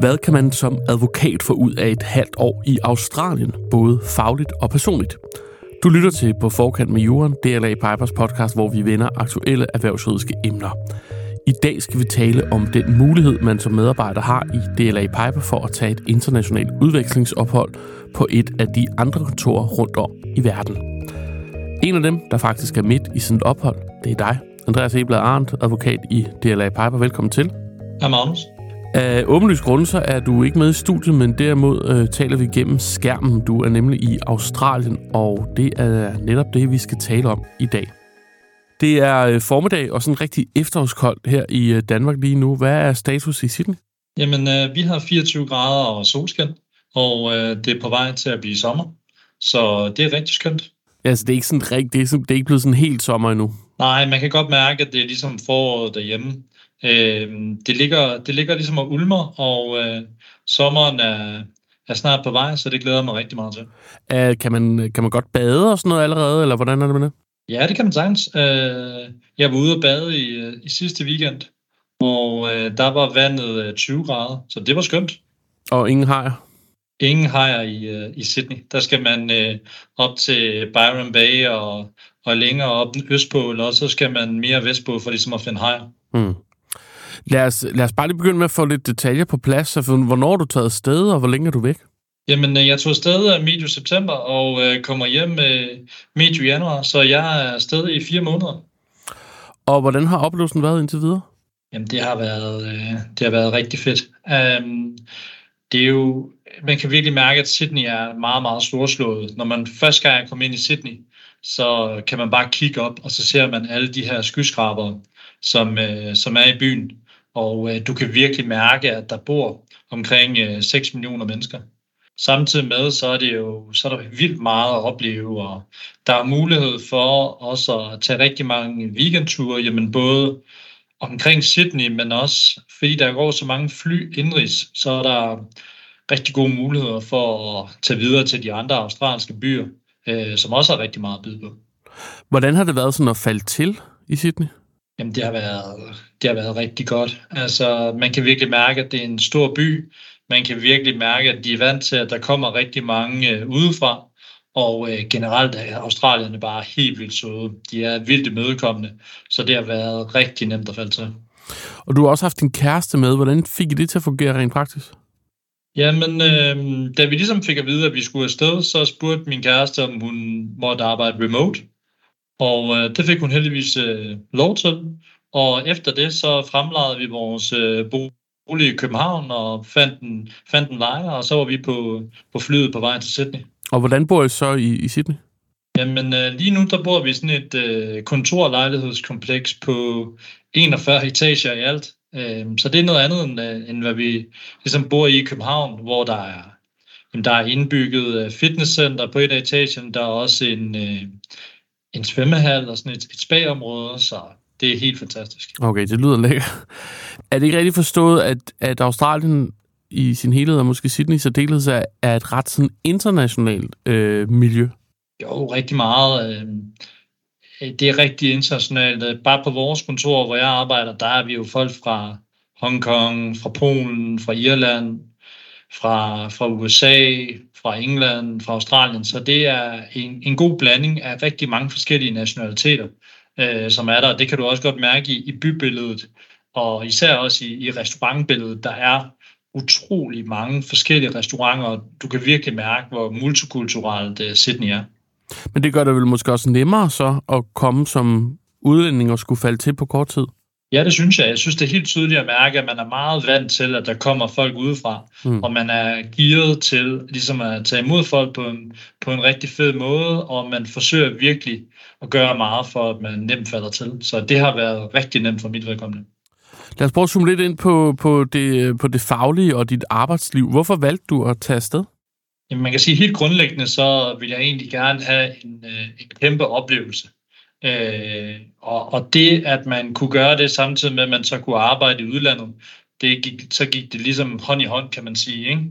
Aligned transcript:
Hvad 0.00 0.18
kan 0.18 0.32
man 0.32 0.52
som 0.52 0.78
advokat 0.88 1.42
få 1.42 1.52
ud 1.52 1.74
af 1.74 1.88
et 1.88 2.02
halvt 2.02 2.34
år 2.36 2.62
i 2.66 2.78
Australien, 2.82 3.52
både 3.70 4.00
fagligt 4.02 4.52
og 4.62 4.70
personligt? 4.70 5.18
Du 5.82 5.88
lytter 5.88 6.10
til 6.10 6.34
På 6.40 6.50
Forkant 6.50 6.90
med 6.90 7.00
Jorden, 7.00 7.34
DLA 7.44 7.74
Pipers 7.74 8.12
podcast, 8.12 8.54
hvor 8.54 8.68
vi 8.68 8.84
vender 8.84 9.08
aktuelle 9.16 9.66
erhvervsjuridiske 9.74 10.34
emner. 10.44 10.70
I 11.46 11.52
dag 11.62 11.82
skal 11.82 12.00
vi 12.00 12.04
tale 12.04 12.52
om 12.52 12.66
den 12.66 12.98
mulighed, 12.98 13.38
man 13.38 13.58
som 13.58 13.72
medarbejder 13.72 14.20
har 14.20 14.46
i 14.54 14.58
DLA 14.78 15.06
Piper 15.06 15.40
for 15.40 15.64
at 15.64 15.72
tage 15.72 15.92
et 15.92 16.00
internationalt 16.08 16.70
udvekslingsophold 16.82 17.74
på 18.14 18.26
et 18.30 18.50
af 18.58 18.66
de 18.74 18.86
andre 18.98 19.24
kontorer 19.24 19.66
rundt 19.66 19.96
om 19.96 20.10
i 20.36 20.44
verden. 20.44 20.76
En 21.82 21.94
af 21.94 22.02
dem, 22.02 22.20
der 22.30 22.36
faktisk 22.36 22.76
er 22.76 22.82
midt 22.82 23.02
i 23.14 23.18
sådan 23.18 23.36
et 23.36 23.42
ophold, 23.42 23.76
det 24.04 24.12
er 24.12 24.16
dig, 24.16 24.38
Andreas 24.70 24.94
Eblad 24.94 25.18
Arndt, 25.18 25.54
advokat 25.62 25.98
i 26.10 26.26
DLA 26.42 26.68
Piper. 26.68 26.98
Velkommen 26.98 27.30
til. 27.30 27.50
Hej 28.00 28.10
Magnus. 28.10 28.38
Af 28.94 29.24
åbenlyst 29.26 29.62
grund, 29.62 29.86
så 29.86 29.98
er 29.98 30.20
du 30.20 30.42
ikke 30.42 30.58
med 30.58 30.70
i 30.70 30.72
studiet, 30.72 31.14
men 31.14 31.38
derimod 31.38 31.88
øh, 31.88 32.08
taler 32.08 32.36
vi 32.36 32.46
gennem 32.46 32.78
skærmen. 32.78 33.40
Du 33.40 33.60
er 33.60 33.68
nemlig 33.68 34.02
i 34.02 34.18
Australien, 34.26 34.98
og 35.14 35.46
det 35.56 35.72
er 35.76 36.18
netop 36.18 36.46
det, 36.54 36.70
vi 36.70 36.78
skal 36.78 36.98
tale 36.98 37.28
om 37.28 37.44
i 37.60 37.66
dag. 37.66 37.90
Det 38.80 38.98
er 38.98 39.26
øh, 39.26 39.40
formiddag 39.40 39.92
og 39.92 40.02
sådan 40.02 40.20
rigtig 40.20 40.46
efterårskoldt 40.56 41.26
her 41.26 41.44
i 41.48 41.72
øh, 41.72 41.82
Danmark 41.88 42.16
lige 42.20 42.36
nu. 42.36 42.56
Hvad 42.56 42.74
er 42.74 42.92
status 42.92 43.42
i 43.42 43.48
Sydney? 43.48 43.74
Jamen, 44.18 44.48
øh, 44.48 44.74
vi 44.74 44.82
har 44.82 44.98
24 44.98 45.46
grader 45.46 45.84
og 45.84 46.06
solskin, 46.06 46.48
og 46.94 47.36
øh, 47.36 47.56
det 47.64 47.76
er 47.76 47.80
på 47.80 47.88
vej 47.88 48.12
til 48.12 48.30
at 48.30 48.40
blive 48.40 48.56
sommer. 48.56 48.84
Så 49.40 49.92
det 49.96 50.04
er 50.04 50.12
rigtig 50.12 50.34
skønt. 50.34 50.72
Altså, 51.04 51.24
det 51.24 51.32
er 51.32 51.34
ikke, 51.34 51.46
sådan, 51.46 51.60
det 51.60 52.12
er, 52.12 52.18
det 52.18 52.30
er 52.30 52.34
ikke 52.34 52.46
blevet 52.46 52.62
sådan 52.62 52.74
helt 52.74 53.02
sommer 53.02 53.30
endnu. 53.30 53.54
Nej, 53.80 54.06
man 54.06 54.20
kan 54.20 54.30
godt 54.30 54.50
mærke, 54.50 54.82
at 54.86 54.92
det 54.92 55.00
er 55.00 55.06
ligesom 55.06 55.38
foråret 55.46 55.94
derhjemme. 55.94 56.34
Øh, 56.84 57.56
det, 57.66 57.76
ligger, 57.76 58.18
det 58.18 58.34
ligger 58.34 58.54
ligesom 58.54 58.78
og 58.78 58.92
ulmer, 58.92 59.40
og 59.40 59.78
øh, 59.78 60.02
sommeren 60.46 61.00
er, 61.00 61.42
er 61.88 61.94
snart 61.94 62.20
på 62.24 62.30
vej, 62.30 62.56
så 62.56 62.70
det 62.70 62.80
glæder 62.80 62.96
jeg 62.96 63.04
mig 63.04 63.14
rigtig 63.14 63.36
meget 63.36 63.54
til. 63.54 63.66
Uh, 64.14 64.36
kan, 64.40 64.52
man, 64.52 64.90
kan 64.94 65.04
man 65.04 65.10
godt 65.10 65.32
bade 65.32 65.72
og 65.72 65.78
sådan 65.78 65.88
noget 65.88 66.02
allerede, 66.02 66.42
eller 66.42 66.56
hvordan 66.56 66.82
er 66.82 66.86
det 66.86 66.94
med 66.94 67.04
det? 67.04 67.12
Ja, 67.48 67.66
det 67.66 67.76
kan 67.76 67.84
man 67.84 67.92
sagtens. 67.92 68.28
Øh, 68.36 68.42
jeg 69.38 69.50
var 69.50 69.56
ude 69.56 69.76
og 69.76 69.82
bade 69.82 70.18
i, 70.18 70.28
øh, 70.28 70.52
i 70.62 70.68
sidste 70.68 71.04
weekend, 71.04 71.40
og 72.00 72.54
øh, 72.54 72.76
der 72.76 72.90
var 72.90 73.12
vandet 73.14 73.64
øh, 73.64 73.74
20 73.74 74.04
grader, 74.04 74.44
så 74.48 74.60
det 74.60 74.76
var 74.76 74.82
skønt. 74.82 75.20
Og 75.70 75.90
ingen 75.90 76.06
hajer? 76.06 76.49
Ingen 77.00 77.26
hajer 77.26 77.62
i, 77.62 77.84
øh, 77.84 78.10
i 78.16 78.24
Sydney. 78.24 78.56
Der 78.72 78.80
skal 78.80 79.02
man 79.02 79.30
øh, 79.30 79.58
op 79.98 80.16
til 80.16 80.70
Byron 80.72 81.12
Bay 81.12 81.46
og, 81.46 81.90
og 82.26 82.36
længere 82.36 82.72
op 82.72 82.94
østpå, 83.10 83.50
eller 83.50 83.70
så 83.70 83.88
skal 83.88 84.12
man 84.12 84.40
mere 84.40 84.64
vestpå 84.64 84.98
for 84.98 85.10
ligesom 85.10 85.32
at 85.32 85.40
finde 85.40 85.60
hajer. 85.60 85.86
Hmm. 86.12 86.34
Lad 87.26 87.46
os, 87.46 87.64
lad 87.74 87.84
os 87.84 87.92
bare 87.92 88.08
lige 88.08 88.18
begynde 88.18 88.38
med 88.38 88.44
at 88.44 88.50
få 88.50 88.64
lidt 88.64 88.86
detaljer 88.86 89.24
på 89.24 89.36
plads. 89.36 89.68
Så 89.68 89.80
hvornår 89.80 90.32
er 90.32 90.36
du 90.36 90.44
taget 90.44 90.64
afsted, 90.64 91.10
og 91.10 91.18
hvor 91.18 91.28
længe 91.28 91.46
er 91.46 91.50
du 91.50 91.60
væk? 91.60 91.76
Jamen, 92.28 92.56
øh, 92.56 92.66
jeg 92.66 92.80
tog 92.80 92.90
afsted 92.90 93.42
medio 93.42 93.68
september 93.68 94.12
og 94.12 94.62
øh, 94.62 94.82
kommer 94.82 95.06
hjem 95.06 95.38
øh, 95.38 95.66
medio 96.16 96.44
januar, 96.44 96.82
så 96.82 97.02
jeg 97.02 97.44
er 97.46 97.52
afsted 97.52 97.88
i 97.88 98.04
fire 98.04 98.20
måneder. 98.20 98.62
Og 99.66 99.80
hvordan 99.80 100.06
har 100.06 100.18
oplevelsen 100.18 100.62
været 100.62 100.80
indtil 100.80 100.98
videre? 100.98 101.20
Jamen, 101.72 101.86
det 101.86 102.00
har 102.00 102.16
været, 102.16 102.66
øh, 102.66 102.92
det 103.18 103.20
har 103.20 103.30
været 103.30 103.52
rigtig 103.52 103.78
fedt. 103.78 104.02
Um, 104.62 104.96
det 105.72 105.80
er 105.80 105.86
jo, 105.86 106.30
man 106.62 106.78
kan 106.78 106.90
virkelig 106.90 107.14
mærke, 107.14 107.40
at 107.40 107.48
Sydney 107.48 107.82
er 107.82 108.18
meget, 108.18 108.42
meget 108.42 108.62
storslået. 108.62 109.36
Når 109.36 109.44
man 109.44 109.66
første 109.66 110.10
gang 110.10 110.28
kommer 110.28 110.44
ind 110.44 110.54
i 110.54 110.58
Sydney, 110.58 111.00
så 111.42 112.02
kan 112.06 112.18
man 112.18 112.30
bare 112.30 112.48
kigge 112.52 112.80
op, 112.80 113.00
og 113.02 113.10
så 113.10 113.26
ser 113.26 113.50
man 113.50 113.66
alle 113.70 113.88
de 113.88 114.04
her 114.04 114.22
skyskrabere, 114.22 115.00
som, 115.42 115.78
øh, 115.78 116.16
som 116.16 116.36
er 116.36 116.54
i 116.54 116.58
byen. 116.58 116.90
Og 117.34 117.74
øh, 117.74 117.86
du 117.86 117.94
kan 117.94 118.14
virkelig 118.14 118.48
mærke, 118.48 118.92
at 118.92 119.10
der 119.10 119.16
bor 119.16 119.66
omkring 119.90 120.38
øh, 120.38 120.62
6 120.62 120.94
millioner 120.94 121.24
mennesker. 121.24 121.60
Samtidig 122.16 122.68
med, 122.68 122.90
så 122.90 123.06
er 123.06 123.18
det 123.18 123.34
jo 123.34 123.72
så 123.72 123.88
er 123.88 123.96
der 123.96 124.08
vildt 124.08 124.42
meget 124.42 124.74
at 124.74 124.82
opleve, 124.82 125.42
og 125.42 125.62
der 126.06 126.14
er 126.14 126.24
mulighed 126.24 126.78
for 126.90 127.42
også 127.42 127.78
at 127.78 128.00
tage 128.00 128.18
rigtig 128.18 128.46
mange 128.46 128.86
weekendture, 128.86 129.62
jamen 129.62 129.92
både 129.92 130.40
omkring 131.00 131.44
Sydney, 131.44 131.88
men 131.88 132.12
også 132.12 132.60
fordi 132.78 132.94
der 132.94 133.12
går 133.12 133.30
så 133.30 133.44
mange 133.44 133.68
fly 133.68 134.18
indrigs, 134.18 134.70
så 134.74 134.90
er 134.90 135.02
der 135.02 135.36
rigtig 136.10 136.34
gode 136.34 136.54
muligheder 136.54 137.00
for 137.00 137.62
at 137.62 137.68
tage 137.82 137.98
videre 137.98 138.24
til 138.24 138.42
de 138.42 138.52
andre 138.52 138.76
australske 138.76 139.32
byer, 139.32 139.66
øh, 140.08 140.36
som 140.36 140.52
også 140.52 140.72
har 140.72 140.82
rigtig 140.82 141.00
meget 141.00 141.16
at 141.18 141.22
byde 141.22 141.40
på. 141.40 141.56
Hvordan 142.28 142.54
har 142.54 142.64
det 142.64 142.76
været 142.76 142.94
sådan 142.94 143.10
at 143.10 143.16
falde 143.16 143.44
til 143.44 143.80
i 144.08 144.16
Sydney? 144.16 144.46
Jamen, 144.98 145.14
det 145.14 145.24
har 145.24 145.32
været, 145.32 145.96
det 146.22 146.30
har 146.30 146.34
været 146.34 146.56
rigtig 146.56 146.86
godt. 146.86 147.20
Altså, 147.30 147.96
man 148.00 148.12
kan 148.12 148.24
virkelig 148.24 148.50
mærke, 148.50 148.84
at 148.84 148.92
det 148.92 149.00
er 149.00 149.04
en 149.04 149.18
stor 149.18 149.54
by. 149.54 149.92
Man 150.30 150.44
kan 150.44 150.62
virkelig 150.62 150.98
mærke, 150.98 151.32
at 151.32 151.44
de 151.44 151.52
er 151.52 151.58
vant 151.58 151.84
til, 151.84 151.96
at 151.96 152.10
der 152.10 152.18
kommer 152.18 152.54
rigtig 152.54 152.84
mange 152.84 153.30
øh, 153.30 153.48
udefra. 153.48 154.04
Og 154.54 154.92
øh, 154.92 154.98
generelt 155.10 155.54
er 155.58 155.78
australierne 155.78 156.40
bare 156.40 156.64
helt 156.76 156.98
vildt 156.98 157.14
søde. 157.14 157.50
De 157.70 157.84
er 157.84 157.98
vildt 157.98 158.26
imødekommende, 158.26 158.92
så 159.30 159.42
det 159.42 159.54
har 159.54 159.62
været 159.62 160.14
rigtig 160.14 160.48
nemt 160.48 160.68
at 160.68 160.74
falde 160.74 160.90
til. 160.90 161.14
Og 161.86 161.96
du 161.96 162.02
har 162.02 162.10
også 162.10 162.24
haft 162.24 162.40
din 162.40 162.52
kæreste 162.52 162.98
med. 162.98 163.16
Hvordan 163.16 163.46
fik 163.46 163.72
I 163.72 163.74
det 163.74 163.90
til 163.90 163.98
at 163.98 164.02
fungere 164.02 164.38
rent 164.38 164.52
praktisk? 164.52 164.86
Jamen, 165.76 166.20
øh, 166.20 166.90
da 166.96 167.04
vi 167.04 167.16
ligesom 167.16 167.42
fik 167.42 167.58
at 167.58 167.66
vide, 167.66 167.86
at 167.86 167.94
vi 167.94 168.02
skulle 168.02 168.24
afsted, 168.24 168.62
så 168.62 168.84
spurgte 168.84 169.30
min 169.30 169.42
kæreste, 169.42 169.84
om 169.84 170.00
hun 170.00 170.46
måtte 170.58 170.84
arbejde 170.84 171.24
remote. 171.24 171.60
Og 172.38 172.76
øh, 172.76 172.96
det 172.96 173.04
fik 173.04 173.20
hun 173.20 173.30
heldigvis 173.30 173.76
øh, 173.76 174.16
lov 174.32 174.56
til. 174.56 174.84
Og 175.32 175.68
efter 175.68 175.92
det, 175.92 176.14
så 176.14 176.42
fremlagde 176.50 176.98
vi 176.98 177.06
vores 177.06 177.52
øh, 177.52 177.90
bolig 177.90 178.72
i 178.72 178.76
København 178.76 179.30
og 179.30 179.66
fandt 179.66 180.00
en, 180.00 180.28
fandt 180.50 180.70
en 180.70 180.78
lejr, 180.78 181.10
og 181.10 181.24
så 181.24 181.36
var 181.36 181.44
vi 181.44 181.62
på, 181.62 182.02
på 182.32 182.38
flyet 182.38 182.72
på 182.72 182.80
vej 182.80 182.98
til 182.98 183.10
Sydney. 183.10 183.40
Og 183.72 183.80
hvordan 183.80 184.06
bor 184.06 184.24
I 184.24 184.28
så 184.28 184.54
i, 184.54 184.68
i 184.68 184.88
Sydney? 184.88 185.14
Jamen, 185.78 186.14
øh, 186.14 186.32
lige 186.32 186.50
nu 186.50 186.64
der 186.64 186.82
bor 186.82 187.02
vi 187.02 187.10
i 187.10 187.12
sådan 187.12 187.30
et 187.30 187.54
øh, 187.54 188.02
kontorlejlighedskompleks 188.02 189.54
på 189.54 190.06
41 190.54 191.06
etager 191.06 191.52
i 191.52 191.60
alt. 191.60 191.92
Øh, 192.14 192.46
så 192.58 192.68
det 192.68 192.80
er 192.80 192.84
noget 192.84 193.00
andet, 193.00 193.24
end, 193.24 193.40
øh, 193.40 193.70
end 193.70 193.82
hvad 193.82 193.94
vi 193.94 194.26
ligesom 194.64 194.88
bor 194.88 195.06
i 195.06 195.18
i 195.18 195.24
København, 195.24 195.82
hvor 195.82 196.04
der 196.04 196.22
er, 196.22 196.42
jamen, 197.14 197.24
der 197.24 197.32
er 197.32 197.46
indbygget 197.46 198.24
øh, 198.24 198.30
fitnesscenter 198.30 199.12
på 199.12 199.18
et 199.18 199.32
af 199.32 199.36
etagen. 199.36 199.94
Der 199.94 200.00
er 200.00 200.04
også 200.04 200.44
en, 200.44 200.76
øh, 200.76 201.02
en 201.92 202.04
svømmehal 202.04 202.68
og 202.68 202.78
sådan 202.78 202.92
et, 202.92 203.04
et 203.04 203.20
spa-område, 203.20 203.98
så 203.98 204.20
det 204.60 204.72
er 204.72 204.78
helt 204.78 204.98
fantastisk. 204.98 205.50
Okay, 205.60 205.86
det 205.86 206.00
lyder 206.00 206.20
lækkert. 206.20 206.66
Er 207.30 207.38
det 207.38 207.46
ikke 207.46 207.58
rigtigt 207.58 207.74
forstået, 207.74 208.20
at, 208.22 208.38
at 208.60 208.80
Australien 208.80 209.50
i 209.90 210.14
sin 210.14 210.32
helhed, 210.32 210.58
og 210.58 210.66
måske 210.66 210.88
Sydney 210.88 211.16
så 211.16 211.22
særdeleshed, 211.22 211.72
er, 211.72 211.82
er 212.02 212.16
et 212.16 212.32
ret 212.32 212.48
sådan 212.48 212.70
internationalt 212.84 213.76
øh, 213.86 214.30
miljø? 214.30 214.68
Jo, 215.22 215.46
rigtig 215.46 215.76
meget. 215.76 216.36
Øh, 216.36 216.46
det 217.78 217.88
er 217.88 217.98
rigtig 217.98 218.32
internationalt. 218.32 219.02
Øh, 219.02 219.22
bare 219.24 219.44
på 219.44 219.50
vores 219.50 219.82
kontor, 219.82 220.26
hvor 220.26 220.36
jeg 220.36 220.48
arbejder, 220.48 220.96
der 220.96 221.06
er 221.06 221.24
vi 221.24 221.34
jo 221.34 221.44
folk 221.44 221.70
fra 221.84 222.16
Hongkong, 222.60 223.36
fra 223.36 223.50
Polen, 223.50 224.18
fra 224.18 224.32
Irland, 224.32 225.00
fra, 225.72 226.28
fra 226.28 226.48
USA, 226.48 227.26
fra 227.62 227.76
England, 227.76 228.40
fra 228.40 228.52
Australien. 228.52 229.04
Så 229.04 229.20
det 229.20 229.46
er 229.46 229.82
en, 229.94 230.22
en 230.22 230.36
god 230.36 230.58
blanding 230.58 231.02
af 231.02 231.22
rigtig 231.22 231.48
mange 231.48 231.70
forskellige 231.70 232.10
nationaliteter, 232.10 232.88
øh, 233.40 233.70
som 233.70 233.88
er 233.88 234.00
der. 234.00 234.16
Det 234.16 234.28
kan 234.28 234.38
du 234.38 234.44
også 234.44 234.62
godt 234.62 234.80
mærke 234.80 235.12
i, 235.12 235.28
i 235.28 235.38
bybilledet, 235.38 236.08
og 236.54 236.86
især 236.86 237.14
også 237.14 237.44
i, 237.44 237.48
i 237.48 237.70
restaurantbilledet. 237.70 238.64
Der 238.64 238.70
er 238.70 239.04
utrolig 239.54 240.28
mange 240.28 240.62
forskellige 240.62 241.14
restauranter, 241.14 241.64
og 241.64 241.82
du 242.02 242.08
kan 242.08 242.20
virkelig 242.24 242.54
mærke, 242.54 242.86
hvor 242.88 243.10
multikulturelt 243.10 244.20
uh, 244.20 244.32
Sydney 244.34 244.68
er. 244.68 244.84
Men 245.54 245.62
det 245.62 245.72
gør 245.72 245.84
det 245.84 245.94
vel 245.94 246.06
måske 246.06 246.32
også 246.32 246.50
nemmere 246.50 246.90
så 246.90 247.20
at 247.28 247.44
komme 247.54 247.86
som 247.86 248.38
udlænding 248.62 249.12
og 249.12 249.18
skulle 249.18 249.40
falde 249.40 249.58
til 249.58 249.76
på 249.76 249.86
kort 249.86 250.08
tid? 250.08 250.24
Ja, 250.72 250.84
det 250.84 250.92
synes 250.92 251.18
jeg. 251.18 251.28
Jeg 251.28 251.38
synes, 251.38 251.56
det 251.56 251.64
er 251.64 251.70
helt 251.70 251.86
tydeligt 251.86 252.20
at 252.20 252.26
mærke, 252.26 252.58
at 252.58 252.66
man 252.66 252.78
er 252.78 252.88
meget 252.88 253.26
vant 253.26 253.50
til, 253.50 253.74
at 253.74 253.86
der 253.86 253.94
kommer 253.94 254.26
folk 254.26 254.56
udefra, 254.56 255.02
mm. 255.24 255.42
og 255.42 255.52
man 255.52 255.70
er 255.70 256.02
gearet 256.16 256.60
til 256.60 257.00
ligesom 257.08 257.40
at 257.40 257.64
tage 257.64 257.84
imod 257.84 258.04
folk 258.04 258.34
på 258.34 258.48
en, 258.48 258.72
på 259.00 259.12
en 259.12 259.22
rigtig 259.22 259.48
fed 259.48 259.72
måde, 259.72 260.26
og 260.26 260.50
man 260.50 260.66
forsøger 260.66 261.18
virkelig 261.18 261.62
at 262.02 262.10
gøre 262.10 262.36
meget 262.36 262.66
for, 262.66 262.90
at 262.90 263.00
man 263.00 263.18
nemt 263.18 263.48
falder 263.48 263.70
til. 263.70 263.92
Så 264.00 264.20
det 264.20 264.38
har 264.38 264.56
været 264.56 264.94
rigtig 264.94 265.22
nemt 265.22 265.40
for 265.40 265.48
mit 265.48 265.66
vedkommende. 265.66 266.04
Lad 266.78 266.86
os 266.86 266.92
prøve 266.92 267.02
at 267.02 267.10
zoome 267.10 267.28
lidt 267.28 267.40
ind 267.40 267.58
på, 267.58 267.94
på, 267.98 268.24
det, 268.24 268.78
på 268.78 268.88
det 268.88 269.00
faglige 269.00 269.56
og 269.56 269.70
dit 269.70 269.84
arbejdsliv. 269.90 270.50
Hvorfor 270.50 270.76
valgte 270.76 271.04
du 271.10 271.24
at 271.24 271.40
tage 271.40 271.56
afsted? 271.56 271.84
Jamen, 272.50 272.62
man 272.62 272.72
kan 272.72 272.80
sige 272.80 272.96
helt 272.96 273.16
grundlæggende, 273.16 273.66
så 273.66 274.16
vil 274.20 274.28
jeg 274.28 274.40
egentlig 274.40 274.70
gerne 274.70 275.02
have 275.02 275.44
en, 275.44 275.64
en 275.98 276.10
kæmpe 276.20 276.46
oplevelse. 276.46 277.08
Øh, 277.64 278.36
og, 278.62 278.92
og 278.92 279.08
det, 279.12 279.46
at 279.46 279.66
man 279.66 279.94
kunne 279.94 280.10
gøre 280.10 280.36
det 280.36 280.50
samtidig 280.50 280.94
med, 280.94 281.02
at 281.02 281.08
man 281.08 281.24
så 281.24 281.38
kunne 281.38 281.56
arbejde 281.58 282.02
i 282.02 282.06
udlandet, 282.06 282.48
det 283.00 283.22
gik, 283.22 283.42
så 283.50 283.66
gik 283.66 283.92
det 283.92 284.00
ligesom 284.00 284.38
hånd 284.42 284.62
i 284.62 284.64
hånd, 284.64 284.90
kan 284.90 285.04
man 285.04 285.16
sige. 285.16 285.48
Ikke? 285.48 285.62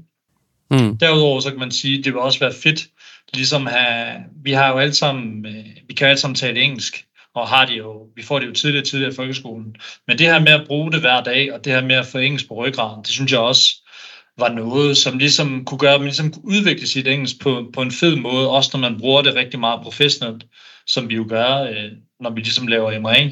Mm. 0.71 0.97
Derudover 0.97 1.39
så 1.39 1.49
kan 1.49 1.59
man 1.59 1.71
sige, 1.71 1.99
at 1.99 2.05
det 2.05 2.13
vil 2.13 2.21
også 2.21 2.39
være 2.39 2.53
fedt, 2.53 2.87
ligesom 3.33 3.65
have, 3.65 4.23
vi 4.43 4.51
har 4.51 4.69
jo 4.69 4.77
alle 4.77 4.93
sammen, 4.93 5.45
vi 5.87 5.93
kan 5.93 6.07
alle 6.07 6.19
sammen 6.19 6.35
tale 6.35 6.61
engelsk, 6.61 7.05
og 7.35 7.47
har 7.47 7.65
de 7.65 7.73
jo, 7.73 8.07
vi 8.15 8.23
får 8.23 8.39
det 8.39 8.47
jo 8.47 8.53
tidligere 8.53 8.85
tidligere 8.85 9.11
i 9.11 9.15
folkeskolen. 9.15 9.75
Men 10.07 10.17
det 10.17 10.27
her 10.27 10.39
med 10.39 10.51
at 10.51 10.67
bruge 10.67 10.91
det 10.91 10.99
hver 10.99 11.23
dag, 11.23 11.53
og 11.53 11.65
det 11.65 11.73
her 11.73 11.81
med 11.81 11.95
at 11.95 12.05
få 12.05 12.17
engelsk 12.17 12.47
på 12.47 12.53
ryggraden, 12.53 13.03
det 13.03 13.11
synes 13.11 13.31
jeg 13.31 13.39
også 13.39 13.75
var 14.37 14.49
noget, 14.49 14.97
som 14.97 15.17
ligesom 15.17 15.65
kunne 15.65 15.77
gøre, 15.77 15.93
at 15.93 15.99
man 15.99 16.07
ligesom 16.07 16.31
kunne 16.31 16.45
udvikle 16.45 16.87
sit 16.87 17.07
engelsk 17.07 17.41
på, 17.41 17.71
på 17.73 17.81
en 17.81 17.91
fed 17.91 18.15
måde, 18.15 18.49
også 18.49 18.69
når 18.73 18.89
man 18.89 18.99
bruger 18.99 19.21
det 19.21 19.35
rigtig 19.35 19.59
meget 19.59 19.81
professionelt, 19.81 20.45
som 20.87 21.09
vi 21.09 21.15
jo 21.15 21.25
gør, 21.29 21.61
øh, 21.61 21.91
når 22.19 22.29
vi 22.29 22.41
ligesom 22.41 22.67
laver 22.67 22.99
MRA. 22.99 23.29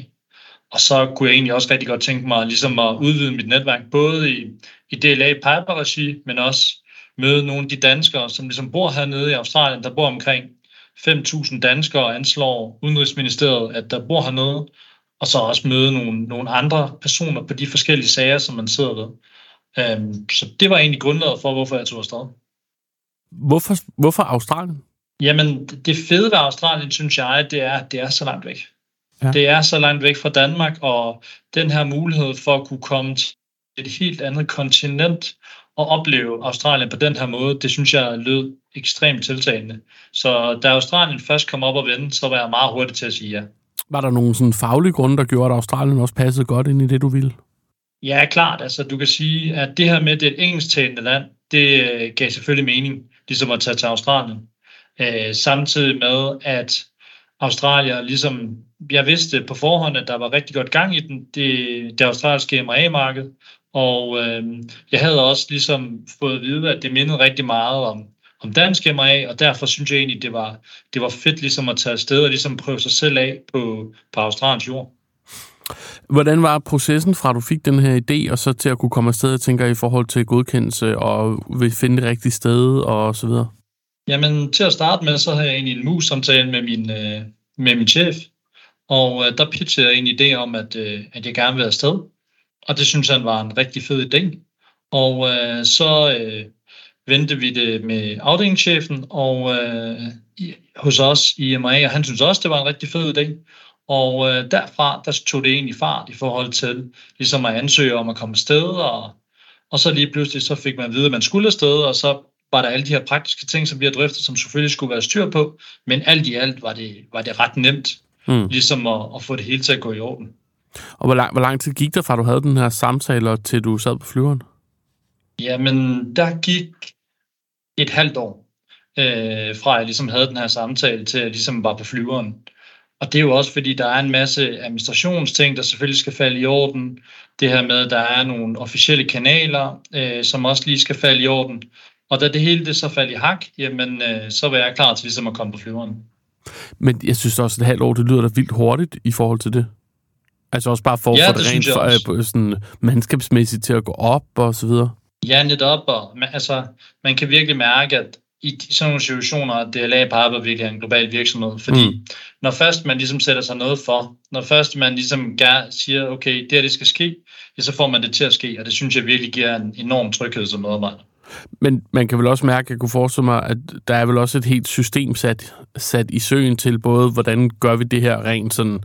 Og 0.72 0.80
så 0.80 1.12
kunne 1.16 1.28
jeg 1.28 1.34
egentlig 1.34 1.54
også 1.54 1.68
rigtig 1.70 1.88
godt 1.88 2.02
tænke 2.02 2.28
mig 2.28 2.46
ligesom 2.46 2.78
at 2.78 2.96
udvide 3.00 3.32
mit 3.32 3.48
netværk, 3.48 3.80
både 3.90 4.30
i, 4.30 4.46
i 4.90 4.96
DLA 4.96 5.34
Piper-regi, 5.34 6.16
men 6.26 6.38
også 6.38 6.84
møde 7.18 7.46
nogle 7.46 7.62
af 7.62 7.68
de 7.68 7.76
danskere, 7.76 8.30
som 8.30 8.48
ligesom 8.48 8.70
bor 8.70 8.90
hernede 8.90 9.30
i 9.30 9.34
Australien. 9.34 9.82
Der 9.82 9.94
bor 9.94 10.06
omkring 10.06 10.44
5.000 11.06 11.60
danskere, 11.60 12.14
anslår 12.14 12.78
Udenrigsministeriet, 12.82 13.76
at 13.76 13.90
der 13.90 14.06
bor 14.06 14.22
hernede. 14.22 14.66
Og 15.20 15.26
så 15.26 15.38
også 15.38 15.68
møde 15.68 15.92
nogle, 15.92 16.22
nogle 16.22 16.50
andre 16.50 16.92
personer 17.00 17.42
på 17.42 17.54
de 17.54 17.66
forskellige 17.66 18.08
sager, 18.08 18.38
som 18.38 18.54
man 18.54 18.68
sidder 18.68 18.94
ved. 18.94 19.08
Um, 19.96 20.30
så 20.30 20.46
det 20.60 20.70
var 20.70 20.78
egentlig 20.78 21.00
grundlaget 21.00 21.40
for, 21.40 21.52
hvorfor 21.52 21.76
jeg 21.76 21.86
tog 21.86 21.98
afsted. 21.98 22.18
Hvorfor, 23.32 23.74
hvorfor 23.96 24.22
Australien? 24.22 24.82
Jamen, 25.20 25.66
det 25.66 25.96
fede 26.08 26.24
ved 26.24 26.38
Australien, 26.38 26.90
synes 26.90 27.18
jeg, 27.18 27.46
det 27.50 27.60
er, 27.60 27.72
at 27.72 27.92
det 27.92 28.00
er 28.00 28.10
så 28.10 28.24
langt 28.24 28.46
væk. 28.46 28.58
Ja. 29.22 29.32
Det 29.32 29.48
er 29.48 29.62
så 29.62 29.78
langt 29.78 30.02
væk 30.02 30.16
fra 30.16 30.28
Danmark, 30.28 30.78
og 30.82 31.22
den 31.54 31.70
her 31.70 31.84
mulighed 31.84 32.34
for 32.34 32.56
at 32.56 32.68
kunne 32.68 32.80
komme 32.80 33.14
til 33.14 33.34
et 33.78 33.86
helt 33.86 34.20
andet 34.20 34.48
kontinent 34.48 35.36
og 35.78 35.86
opleve 35.86 36.46
Australien 36.46 36.88
på 36.88 36.96
den 36.96 37.16
her 37.16 37.26
måde, 37.26 37.58
det 37.62 37.70
synes 37.70 37.94
jeg 37.94 38.18
lød 38.18 38.52
ekstremt 38.74 39.24
tiltagende. 39.24 39.80
Så 40.12 40.58
da 40.62 40.68
Australien 40.68 41.20
først 41.20 41.50
kom 41.50 41.62
op 41.62 41.76
og 41.76 41.86
vende, 41.86 42.14
så 42.14 42.28
var 42.28 42.40
jeg 42.40 42.50
meget 42.50 42.72
hurtig 42.72 42.96
til 42.96 43.06
at 43.06 43.12
sige 43.12 43.30
ja. 43.30 43.42
Var 43.90 44.00
der 44.00 44.10
nogle 44.10 44.34
sådan 44.34 44.52
faglige 44.52 44.92
grunde, 44.92 45.16
der 45.16 45.24
gjorde, 45.24 45.52
at 45.52 45.56
Australien 45.56 46.00
også 46.00 46.14
passede 46.14 46.46
godt 46.46 46.66
ind 46.66 46.82
i 46.82 46.86
det, 46.86 47.02
du 47.02 47.08
ville? 47.08 47.32
Ja, 48.02 48.26
klart. 48.30 48.62
Altså, 48.62 48.82
du 48.82 48.96
kan 48.96 49.06
sige, 49.06 49.54
at 49.54 49.76
det 49.76 49.90
her 49.90 50.00
med, 50.00 50.16
det 50.16 50.28
er 50.28 50.30
et 50.30 50.44
engelsktalende 50.44 51.02
land, 51.02 51.24
det 51.50 51.92
øh, 51.92 52.12
gav 52.16 52.30
selvfølgelig 52.30 52.64
mening, 52.64 53.02
ligesom 53.28 53.50
at 53.50 53.60
tage 53.60 53.76
til 53.76 53.86
Australien. 53.86 54.38
Øh, 55.00 55.34
samtidig 55.34 55.98
med, 55.98 56.38
at 56.42 56.84
Australien 57.40 58.04
ligesom, 58.04 58.56
jeg 58.90 59.06
vidste 59.06 59.44
på 59.48 59.54
forhånd, 59.54 59.96
at 59.96 60.08
der 60.08 60.18
var 60.18 60.32
rigtig 60.32 60.54
godt 60.54 60.70
gang 60.70 60.96
i 60.96 61.00
den, 61.00 61.24
det, 61.34 61.98
det 61.98 62.04
australske 62.04 62.62
MRA-marked, 62.62 63.30
og 63.74 64.18
øh, 64.18 64.44
jeg 64.92 65.00
havde 65.00 65.24
også 65.24 65.46
ligesom 65.50 66.00
fået 66.20 66.36
at 66.36 66.42
vide, 66.42 66.70
at 66.70 66.82
det 66.82 66.92
mindede 66.92 67.18
rigtig 67.18 67.44
meget 67.44 67.84
om, 67.84 68.04
om 68.42 68.52
dansk 68.52 68.86
MRA, 68.94 69.28
og 69.28 69.38
derfor 69.38 69.66
synes 69.66 69.90
jeg 69.90 69.98
egentlig, 69.98 70.22
det 70.22 70.32
var, 70.32 70.56
det 70.94 71.02
var 71.02 71.08
fedt 71.08 71.40
ligesom 71.40 71.68
at 71.68 71.76
tage 71.76 71.92
afsted 71.92 72.22
og 72.22 72.28
ligesom 72.28 72.56
prøve 72.56 72.80
sig 72.80 72.92
selv 72.92 73.18
af 73.18 73.38
på, 73.52 73.92
på 74.12 74.20
Australiens 74.20 74.68
jord. 74.68 74.92
Hvordan 76.10 76.42
var 76.42 76.58
processen 76.58 77.14
fra, 77.14 77.32
du 77.32 77.40
fik 77.40 77.64
den 77.64 77.78
her 77.78 78.00
idé, 78.00 78.32
og 78.32 78.38
så 78.38 78.52
til 78.52 78.68
at 78.68 78.78
kunne 78.78 78.90
komme 78.90 79.08
afsted, 79.08 79.30
jeg 79.30 79.40
tænker, 79.40 79.66
i 79.66 79.74
forhold 79.74 80.06
til 80.06 80.26
godkendelse 80.26 80.98
og 80.98 81.44
vil 81.60 81.70
finde 81.70 81.96
det 81.96 82.04
rigtige 82.04 82.32
sted 82.32 82.78
og 82.78 83.16
så 83.16 83.26
videre? 83.26 83.48
Jamen, 84.08 84.52
til 84.52 84.64
at 84.64 84.72
starte 84.72 85.04
med, 85.04 85.18
så 85.18 85.34
havde 85.34 85.46
jeg 85.46 85.54
egentlig 85.54 85.76
en 85.78 85.84
mus-samtale 85.84 86.50
med 86.50 86.62
min, 86.62 86.90
øh, 86.90 87.20
med 87.58 87.76
min 87.76 87.86
chef, 87.86 88.16
og 88.88 89.26
øh, 89.26 89.38
der 89.38 89.50
pitchede 89.50 89.88
jeg 89.88 89.98
en 89.98 90.06
idé 90.06 90.34
om, 90.34 90.54
at, 90.54 90.76
øh, 90.76 91.04
at 91.12 91.26
jeg 91.26 91.34
gerne 91.34 91.56
vil 91.56 91.64
afsted. 91.64 91.98
Og 92.68 92.76
det 92.76 92.86
synes 92.86 93.08
han 93.08 93.24
var 93.24 93.40
en 93.40 93.56
rigtig 93.58 93.82
fed 93.82 94.14
idé. 94.14 94.38
Og 94.90 95.28
øh, 95.28 95.64
så 95.64 96.16
øh, 96.20 96.44
vendte 97.06 97.36
vi 97.36 97.50
det 97.50 97.84
med 97.84 98.18
afdelingschefen 98.20 99.04
og 99.10 99.54
øh, 99.54 100.00
i, 100.38 100.54
hos 100.76 101.00
os 101.00 101.34
i 101.38 101.56
MRA, 101.56 101.84
og 101.84 101.90
han 101.90 102.04
synes 102.04 102.20
også, 102.20 102.40
det 102.42 102.50
var 102.50 102.60
en 102.60 102.66
rigtig 102.66 102.88
fed 102.88 103.18
idé. 103.18 103.54
Og 103.88 104.28
øh, 104.30 104.50
derfra, 104.50 105.02
der 105.04 105.20
tog 105.26 105.44
det 105.44 105.52
egentlig 105.52 105.74
fart 105.74 106.08
i 106.08 106.12
forhold 106.12 106.52
til 106.52 106.92
ligesom 107.18 107.46
at 107.46 107.54
ansøge 107.54 107.96
om 107.96 108.08
at 108.08 108.16
komme 108.16 108.32
afsted, 108.32 108.62
og, 108.62 109.10
og 109.70 109.78
så 109.78 109.92
lige 109.92 110.12
pludselig 110.12 110.42
så 110.42 110.54
fik 110.54 110.76
man 110.76 110.86
at 110.86 110.92
vide, 110.92 111.06
at 111.06 111.12
man 111.12 111.22
skulle 111.22 111.46
afsted, 111.46 111.82
og 111.82 111.94
så 111.94 112.22
var 112.52 112.62
der 112.62 112.68
alle 112.68 112.86
de 112.86 112.92
her 112.92 113.04
praktiske 113.04 113.46
ting, 113.46 113.68
som 113.68 113.80
vi 113.80 113.84
har 113.84 113.92
drøftet, 113.92 114.24
som 114.24 114.36
selvfølgelig 114.36 114.70
skulle 114.70 114.90
være 114.90 115.02
styr 115.02 115.30
på, 115.30 115.58
men 115.86 116.02
alt 116.06 116.26
i 116.26 116.34
alt 116.34 116.62
var 116.62 116.72
det, 116.72 116.96
var 117.12 117.22
det 117.22 117.40
ret 117.40 117.56
nemt, 117.56 117.98
mm. 118.28 118.46
ligesom 118.46 118.86
at, 118.86 119.06
at 119.14 119.22
få 119.22 119.36
det 119.36 119.44
hele 119.44 119.62
til 119.62 119.72
at 119.72 119.80
gå 119.80 119.92
i 119.92 120.00
orden. 120.00 120.28
Og 120.98 121.06
hvor 121.06 121.14
lang, 121.14 121.32
hvor 121.32 121.40
lang 121.40 121.60
tid 121.60 121.72
gik 121.72 121.94
der 121.94 122.02
fra, 122.02 122.16
du 122.16 122.22
havde 122.22 122.42
den 122.42 122.56
her 122.56 122.68
samtale, 122.68 123.36
til 123.36 123.60
du 123.60 123.78
sad 123.78 123.96
på 123.98 124.06
flyveren? 124.06 124.42
Jamen, 125.40 125.76
der 126.16 126.38
gik 126.38 126.68
et 127.78 127.90
halvt 127.90 128.16
år, 128.16 128.44
øh, 128.98 129.56
fra 129.56 129.74
jeg 129.74 129.84
ligesom 129.84 130.08
havde 130.08 130.26
den 130.26 130.36
her 130.36 130.46
samtale, 130.46 131.04
til 131.04 131.20
jeg 131.20 131.30
ligesom 131.30 131.64
var 131.64 131.76
på 131.76 131.84
flyveren. 131.84 132.34
Og 133.00 133.12
det 133.12 133.18
er 133.18 133.22
jo 133.22 133.36
også, 133.36 133.52
fordi 133.52 133.74
der 133.74 133.86
er 133.86 134.00
en 134.00 134.10
masse 134.10 134.60
administrationsting, 134.60 135.56
der 135.56 135.62
selvfølgelig 135.62 136.00
skal 136.00 136.12
falde 136.12 136.40
i 136.40 136.46
orden. 136.46 136.98
Det 137.40 137.48
her 137.48 137.62
med, 137.62 137.76
at 137.76 137.90
der 137.90 137.98
er 137.98 138.24
nogle 138.24 138.58
officielle 138.58 139.04
kanaler, 139.04 139.80
øh, 139.94 140.24
som 140.24 140.44
også 140.44 140.62
lige 140.66 140.80
skal 140.80 140.96
falde 140.96 141.22
i 141.22 141.26
orden. 141.26 141.62
Og 142.10 142.20
da 142.20 142.28
det 142.28 142.40
hele 142.40 142.66
det 142.66 142.76
så 142.76 142.88
faldt 142.88 143.10
i 143.10 143.14
hak, 143.14 143.44
jamen, 143.58 144.02
øh, 144.02 144.30
så 144.30 144.48
var 144.48 144.56
jeg 144.56 144.72
klar 144.76 144.94
til 144.94 145.04
ligesom 145.04 145.26
at 145.26 145.34
komme 145.34 145.52
på 145.52 145.58
flyveren. 145.58 145.96
Men 146.78 147.00
jeg 147.04 147.16
synes 147.16 147.38
også, 147.38 147.54
at 147.54 147.60
et 147.60 147.66
halvt 147.66 147.82
år, 147.82 147.94
det 147.94 148.08
lyder 148.08 148.20
da 148.20 148.28
vildt 148.34 148.50
hurtigt 148.50 148.96
i 149.04 149.12
forhold 149.12 149.38
til 149.38 149.52
det. 149.52 149.66
Altså 150.52 150.70
også 150.70 150.82
bare 150.82 150.98
for, 150.98 151.16
ja, 151.16 151.28
for 151.28 151.32
det, 151.32 151.44
det 151.44 151.52
rent 151.52 152.04
for, 152.04 152.12
øh, 152.12 152.24
sådan, 152.24 152.54
mandskabsmæssigt 152.80 153.64
til 153.64 153.72
at 153.72 153.84
gå 153.84 153.92
op 153.92 154.24
og 154.36 154.54
så 154.54 154.66
videre. 154.66 154.90
Ja, 155.26 155.42
netop. 155.42 155.84
Og, 155.86 156.16
altså, 156.32 156.64
man 157.04 157.16
kan 157.16 157.28
virkelig 157.28 157.56
mærke, 157.56 157.98
at 157.98 158.18
i 158.42 158.58
sådan 158.70 158.90
nogle 158.90 159.00
situationer, 159.00 159.54
at 159.54 159.74
DLA 159.74 160.04
Piper 160.04 160.42
virkelig 160.42 160.66
er 160.66 160.70
en 160.70 160.78
global 160.78 161.12
virksomhed. 161.12 161.58
Fordi 161.58 161.88
mm. 161.88 162.06
når 162.42 162.50
først 162.50 162.86
man 162.86 162.98
ligesom 162.98 163.20
sætter 163.20 163.42
sig 163.42 163.56
noget 163.56 163.78
for, 163.78 164.16
når 164.30 164.42
først 164.42 164.76
man 164.76 164.94
ligesom 164.94 165.36
gerne 165.36 165.72
siger, 165.72 166.06
okay, 166.06 166.42
det 166.42 166.52
her 166.52 166.62
det 166.62 166.72
skal 166.72 166.86
ske, 166.86 167.16
ja, 167.58 167.62
så 167.62 167.72
får 167.72 167.86
man 167.86 168.02
det 168.02 168.14
til 168.14 168.24
at 168.24 168.32
ske, 168.32 168.56
og 168.58 168.64
det 168.64 168.72
synes 168.72 168.96
jeg 168.96 169.06
virkelig 169.06 169.32
giver 169.32 169.56
en 169.56 169.74
enorm 169.76 170.12
tryghed 170.12 170.46
som 170.46 170.60
medarbejder. 170.60 171.07
Men 171.60 171.82
man 171.92 172.08
kan 172.08 172.18
vel 172.18 172.26
også 172.26 172.46
mærke, 172.46 172.66
at 172.66 172.70
jeg 172.70 172.78
kunne 172.78 172.88
forestille 172.88 173.24
mig, 173.24 173.42
at 173.42 173.56
der 173.88 173.94
er 173.94 174.06
vel 174.06 174.18
også 174.18 174.38
et 174.38 174.44
helt 174.44 174.68
system 174.68 175.14
sat, 175.14 175.54
sat 175.76 176.10
i 176.10 176.18
søen 176.18 176.56
til 176.56 176.78
både, 176.78 177.10
hvordan 177.10 177.50
gør 177.60 177.76
vi 177.76 177.84
det 177.84 178.00
her 178.00 178.24
rent 178.24 178.54
sådan 178.54 178.80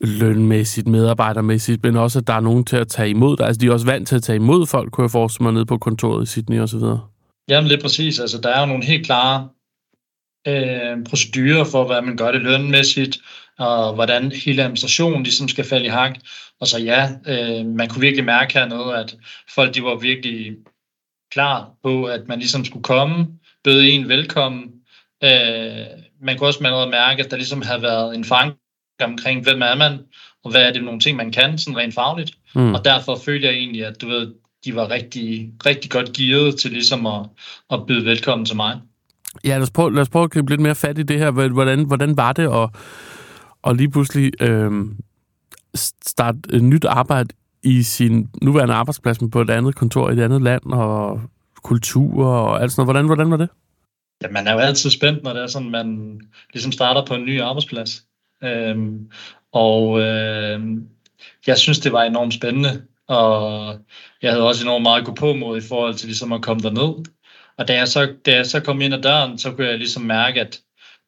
lønmæssigt, 0.00 0.88
medarbejdermæssigt, 0.88 1.82
men 1.82 1.96
også, 1.96 2.18
at 2.18 2.26
der 2.26 2.34
er 2.34 2.40
nogen 2.40 2.64
til 2.64 2.76
at 2.76 2.88
tage 2.88 3.10
imod 3.10 3.36
dig. 3.36 3.46
Altså, 3.46 3.60
de 3.60 3.66
er 3.66 3.72
også 3.72 3.86
vant 3.86 4.08
til 4.08 4.16
at 4.16 4.22
tage 4.22 4.36
imod 4.36 4.66
folk, 4.66 4.92
kunne 4.92 5.04
jeg 5.04 5.10
forestille 5.10 5.44
mig, 5.44 5.52
nede 5.52 5.66
på 5.66 5.78
kontoret 5.78 6.22
i 6.22 6.26
Sydney 6.26 6.60
og 6.60 6.68
så 6.68 6.78
videre. 6.78 7.00
Jamen, 7.48 7.68
lidt 7.68 7.82
præcis. 7.82 8.20
Altså, 8.20 8.38
der 8.38 8.48
er 8.48 8.60
jo 8.60 8.66
nogle 8.66 8.84
helt 8.84 9.06
klare 9.06 9.48
øh, 10.48 11.04
procedurer 11.04 11.64
for, 11.64 11.86
hvad 11.86 12.02
man 12.02 12.16
gør 12.16 12.32
det 12.32 12.42
lønmæssigt, 12.42 13.18
og 13.58 13.94
hvordan 13.94 14.32
hele 14.44 14.62
administrationen 14.62 15.22
ligesom 15.22 15.48
skal 15.48 15.64
falde 15.64 15.84
i 15.84 15.88
hak. 15.88 16.18
Og 16.60 16.66
så 16.66 16.78
ja, 16.78 17.08
øh, 17.26 17.66
man 17.66 17.88
kunne 17.88 18.00
virkelig 18.00 18.24
mærke 18.24 18.54
hernede, 18.54 18.96
at 18.96 19.16
folk 19.54 19.74
de 19.74 19.82
var 19.82 19.94
virkelig 19.94 20.52
klar 21.32 21.70
på, 21.82 22.04
at 22.04 22.20
man 22.28 22.38
ligesom 22.38 22.64
skulle 22.64 22.82
komme, 22.82 23.26
bøde 23.64 23.88
en 23.88 24.08
velkommen. 24.08 24.62
Øh, 25.24 25.86
man 26.22 26.38
kunne 26.38 26.48
også 26.48 26.62
med 26.62 26.90
mærke, 26.90 27.24
at 27.24 27.30
der 27.30 27.36
ligesom 27.36 27.62
havde 27.62 27.82
været 27.82 28.14
en 28.14 28.24
fang 28.24 28.52
omkring, 29.02 29.42
hvem 29.42 29.62
er 29.62 29.74
man, 29.74 29.98
og 30.44 30.50
hvad 30.50 30.62
er 30.62 30.72
det 30.72 30.84
nogle 30.84 31.00
ting, 31.00 31.16
man 31.16 31.32
kan, 31.32 31.58
sådan 31.58 31.76
rent 31.76 31.94
fagligt. 31.94 32.32
Mm. 32.54 32.74
Og 32.74 32.84
derfor 32.84 33.16
følte 33.24 33.46
jeg 33.46 33.54
egentlig, 33.54 33.86
at 33.86 34.00
du 34.00 34.08
ved, 34.08 34.34
de 34.64 34.76
var 34.76 34.90
rigtig, 34.90 35.50
rigtig 35.66 35.90
godt 35.90 36.12
gearet 36.12 36.58
til 36.60 36.70
ligesom 36.70 37.06
at, 37.06 37.26
at 37.70 37.86
byde 37.86 38.04
velkommen 38.04 38.46
til 38.46 38.56
mig. 38.56 38.80
Ja, 39.44 39.54
lad 39.54 39.62
os 39.62 39.70
prøve, 39.70 39.94
lad 39.94 40.02
os 40.02 40.08
prøve 40.08 40.24
at 40.24 40.30
gribe 40.30 40.50
lidt 40.50 40.60
mere 40.60 40.74
fat 40.74 40.98
i 40.98 41.02
det 41.02 41.18
her. 41.18 41.30
Hvordan, 41.30 41.84
hvordan 41.84 42.16
var 42.16 42.32
det 42.32 42.52
at, 42.52 42.68
at 43.66 43.76
lige 43.76 43.90
pludselig 43.90 44.42
øh, 44.42 44.70
starte 46.04 46.38
et 46.52 46.62
nyt 46.62 46.84
arbejde 46.84 47.28
i 47.62 47.82
sin 47.82 48.28
nuværende 48.42 48.74
arbejdsplads 48.74 49.18
på 49.32 49.40
et 49.40 49.50
andet 49.50 49.74
kontor 49.74 50.10
i 50.10 50.12
et 50.12 50.20
andet 50.20 50.42
land, 50.42 50.62
og 50.64 51.20
kultur 51.62 52.26
og 52.26 52.62
alt 52.62 52.72
sådan 52.72 52.80
noget. 52.80 52.86
Hvordan, 52.86 53.06
hvordan 53.06 53.30
var 53.30 53.36
det? 53.36 53.48
Ja, 54.22 54.28
man 54.28 54.46
er 54.46 54.52
jo 54.52 54.58
altid 54.58 54.90
spændt, 54.90 55.22
når 55.22 55.32
det 55.32 55.42
er 55.42 55.46
sådan, 55.46 55.70
man 55.70 56.20
ligesom 56.52 56.72
starter 56.72 57.04
på 57.06 57.14
en 57.14 57.24
ny 57.24 57.40
arbejdsplads. 57.40 58.04
Øhm, 58.44 59.10
og 59.52 60.00
øhm, 60.00 60.88
jeg 61.46 61.58
synes, 61.58 61.78
det 61.78 61.92
var 61.92 62.02
enormt 62.02 62.34
spændende, 62.34 62.82
og 63.08 63.74
jeg 64.22 64.30
havde 64.30 64.48
også 64.48 64.64
enormt 64.64 64.82
meget 64.82 65.04
gå 65.04 65.14
på 65.14 65.34
mod 65.34 65.58
i 65.58 65.66
forhold 65.68 65.94
til 65.94 66.06
ligesom 66.06 66.32
at 66.32 66.42
komme 66.42 66.62
derned. 66.62 67.04
Og 67.58 67.68
da 67.68 67.74
jeg, 67.74 67.88
så, 67.88 68.14
da 68.26 68.36
jeg 68.36 68.46
så 68.46 68.60
kom 68.60 68.80
ind 68.80 68.94
ad 68.94 69.02
døren, 69.02 69.38
så 69.38 69.52
kunne 69.52 69.66
jeg 69.66 69.78
ligesom 69.78 70.02
mærke, 70.02 70.40
at 70.40 70.60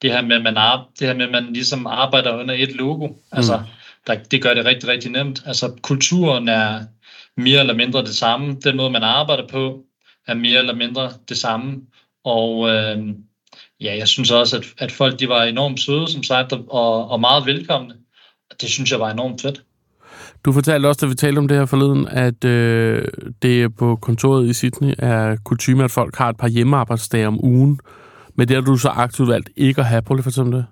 det 0.02 0.12
her 0.12 0.22
med, 0.22 0.36
at 0.36 0.42
man, 0.42 0.54
det 0.98 1.06
her 1.08 1.14
med, 1.14 1.24
at 1.24 1.32
man 1.32 1.52
ligesom 1.52 1.86
arbejder 1.86 2.36
under 2.36 2.54
et 2.58 2.76
logo, 2.76 3.06
mm. 3.06 3.14
altså 3.32 3.62
der, 4.06 4.14
det 4.30 4.42
gør 4.42 4.54
det 4.54 4.64
rigtig, 4.64 4.88
rigtig 4.88 5.10
nemt. 5.10 5.42
Altså 5.46 5.72
kulturen 5.82 6.48
er 6.48 6.80
mere 7.36 7.60
eller 7.60 7.74
mindre 7.74 8.00
det 8.00 8.14
samme. 8.14 8.56
Den 8.64 8.76
måde, 8.76 8.90
man 8.90 9.02
arbejder 9.02 9.48
på, 9.48 9.80
er 10.26 10.34
mere 10.34 10.58
eller 10.58 10.74
mindre 10.74 11.10
det 11.28 11.36
samme. 11.36 11.80
Og 12.24 12.68
øh, 12.68 12.98
ja, 13.80 13.96
jeg 13.96 14.08
synes 14.08 14.30
også, 14.30 14.56
at, 14.56 14.64
at 14.78 14.92
folk 14.92 15.20
de 15.20 15.28
var 15.28 15.42
enormt 15.42 15.80
søde, 15.80 16.12
som 16.12 16.22
sagt, 16.22 16.52
og, 16.52 17.10
og 17.10 17.20
meget 17.20 17.46
velkomne. 17.46 17.94
Det 18.60 18.68
synes 18.68 18.92
jeg 18.92 19.00
var 19.00 19.10
enormt 19.10 19.42
fedt. 19.42 19.62
Du 20.44 20.52
fortalte 20.52 20.86
også, 20.86 21.06
da 21.06 21.08
vi 21.08 21.14
talte 21.14 21.38
om 21.38 21.48
det 21.48 21.56
her 21.56 21.66
forleden, 21.66 22.08
at 22.08 22.44
øh, 22.44 23.08
det 23.42 23.76
på 23.76 23.96
kontoret 23.96 24.48
i 24.48 24.52
Sydney 24.52 24.94
er 24.98 25.36
kutume, 25.44 25.84
at 25.84 25.90
folk 25.90 26.16
har 26.16 26.28
et 26.28 26.36
par 26.36 26.48
hjemmearbejdsdage 26.48 27.26
om 27.26 27.44
ugen. 27.44 27.80
Men 28.34 28.48
det 28.48 28.56
har 28.56 28.62
du 28.62 28.76
så 28.76 28.88
aktivt 28.88 29.28
valgt 29.28 29.50
ikke 29.56 29.80
at 29.80 29.86
have. 29.86 30.02
Prøv 30.02 30.14
lige 30.14 30.20
at 30.20 30.24
fortælle 30.24 30.52
det. 30.52 30.66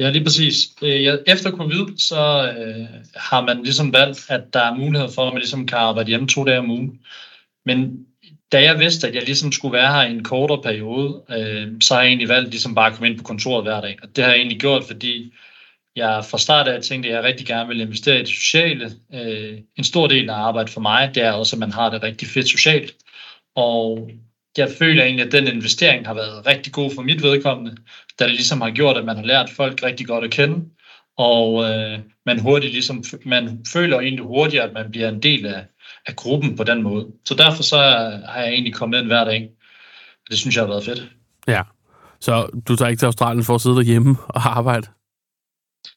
Ja, 0.00 0.10
lige 0.10 0.24
præcis. 0.24 0.68
Øh, 0.82 1.18
efter 1.26 1.50
covid, 1.50 1.98
så 1.98 2.52
øh, 2.58 2.86
har 3.14 3.40
man 3.40 3.62
ligesom 3.62 3.92
valgt, 3.92 4.26
at 4.28 4.42
der 4.52 4.60
er 4.60 4.74
mulighed 4.74 5.08
for, 5.14 5.26
at 5.26 5.32
man 5.32 5.40
ligesom 5.40 5.66
kan 5.66 5.78
arbejde 5.78 6.08
hjemme 6.08 6.28
to 6.28 6.44
dage 6.44 6.58
om 6.58 6.70
ugen. 6.70 7.00
Men 7.66 8.06
da 8.52 8.62
jeg 8.62 8.78
vidste, 8.78 9.08
at 9.08 9.14
jeg 9.14 9.22
ligesom 9.22 9.52
skulle 9.52 9.72
være 9.72 9.92
her 9.92 10.02
i 10.02 10.10
en 10.10 10.24
kortere 10.24 10.62
periode, 10.62 11.22
øh, 11.30 11.72
så 11.80 11.94
har 11.94 12.00
jeg 12.00 12.08
egentlig 12.08 12.28
valgt 12.28 12.50
ligesom 12.50 12.74
bare 12.74 12.86
at 12.86 12.92
komme 12.92 13.08
ind 13.08 13.18
på 13.18 13.24
kontoret 13.24 13.64
hver 13.64 13.80
dag. 13.80 13.98
Og 14.02 14.16
det 14.16 14.24
har 14.24 14.30
jeg 14.30 14.38
egentlig 14.38 14.60
gjort, 14.60 14.84
fordi 14.84 15.34
jeg 15.96 16.24
fra 16.30 16.38
start 16.38 16.68
af 16.68 16.82
tænkte, 16.82 17.08
at 17.08 17.14
jeg 17.14 17.24
rigtig 17.24 17.46
gerne 17.46 17.68
vil 17.68 17.80
investere 17.80 18.16
i 18.16 18.18
det 18.18 18.28
sociale. 18.28 18.90
Øh, 19.14 19.58
en 19.76 19.84
stor 19.84 20.06
del 20.06 20.30
af 20.30 20.34
arbejdet 20.34 20.72
for 20.72 20.80
mig, 20.80 21.14
det 21.14 21.22
er 21.22 21.32
også, 21.32 21.56
at 21.56 21.60
man 21.60 21.72
har 21.72 21.90
det 21.90 22.02
rigtig 22.02 22.28
fedt 22.28 22.48
socialt. 22.48 22.94
Og 23.54 24.10
jeg 24.58 24.70
føler 24.78 25.04
egentlig, 25.04 25.26
at 25.26 25.32
den 25.32 25.46
investering 25.46 26.06
har 26.06 26.14
været 26.14 26.46
rigtig 26.46 26.72
god 26.72 26.90
for 26.94 27.02
mit 27.02 27.22
vedkommende, 27.22 27.76
da 28.18 28.24
det 28.24 28.34
ligesom 28.34 28.60
har 28.60 28.70
gjort, 28.70 28.96
at 28.96 29.04
man 29.04 29.16
har 29.16 29.24
lært 29.24 29.50
folk 29.50 29.82
rigtig 29.82 30.06
godt 30.06 30.24
at 30.24 30.30
kende, 30.30 30.64
og 31.18 31.64
øh, 31.64 31.98
man 32.26 32.38
hurtigt 32.38 32.72
ligesom, 32.72 33.04
man 33.24 33.64
føler 33.72 34.00
egentlig 34.00 34.24
hurtigt, 34.24 34.62
at 34.62 34.72
man 34.72 34.90
bliver 34.90 35.08
en 35.08 35.22
del 35.22 35.46
af, 35.46 35.64
af 36.06 36.16
gruppen 36.16 36.56
på 36.56 36.64
den 36.64 36.82
måde. 36.82 37.06
Så 37.24 37.34
derfor 37.34 37.62
så 37.62 37.76
har 38.28 38.40
jeg 38.40 38.48
egentlig 38.48 38.74
kommet 38.74 38.98
ind 38.98 39.06
hver 39.06 39.24
dag. 39.24 39.48
Det 40.30 40.38
synes 40.38 40.56
jeg 40.56 40.62
har 40.62 40.68
været 40.68 40.84
fedt. 40.84 41.08
Ja, 41.48 41.62
så 42.20 42.60
du 42.68 42.76
tager 42.76 42.88
ikke 42.88 43.00
til 43.00 43.06
Australien 43.06 43.44
for 43.44 43.54
at 43.54 43.60
sidde 43.60 43.76
derhjemme 43.76 44.16
og 44.28 44.58
arbejde? 44.58 44.86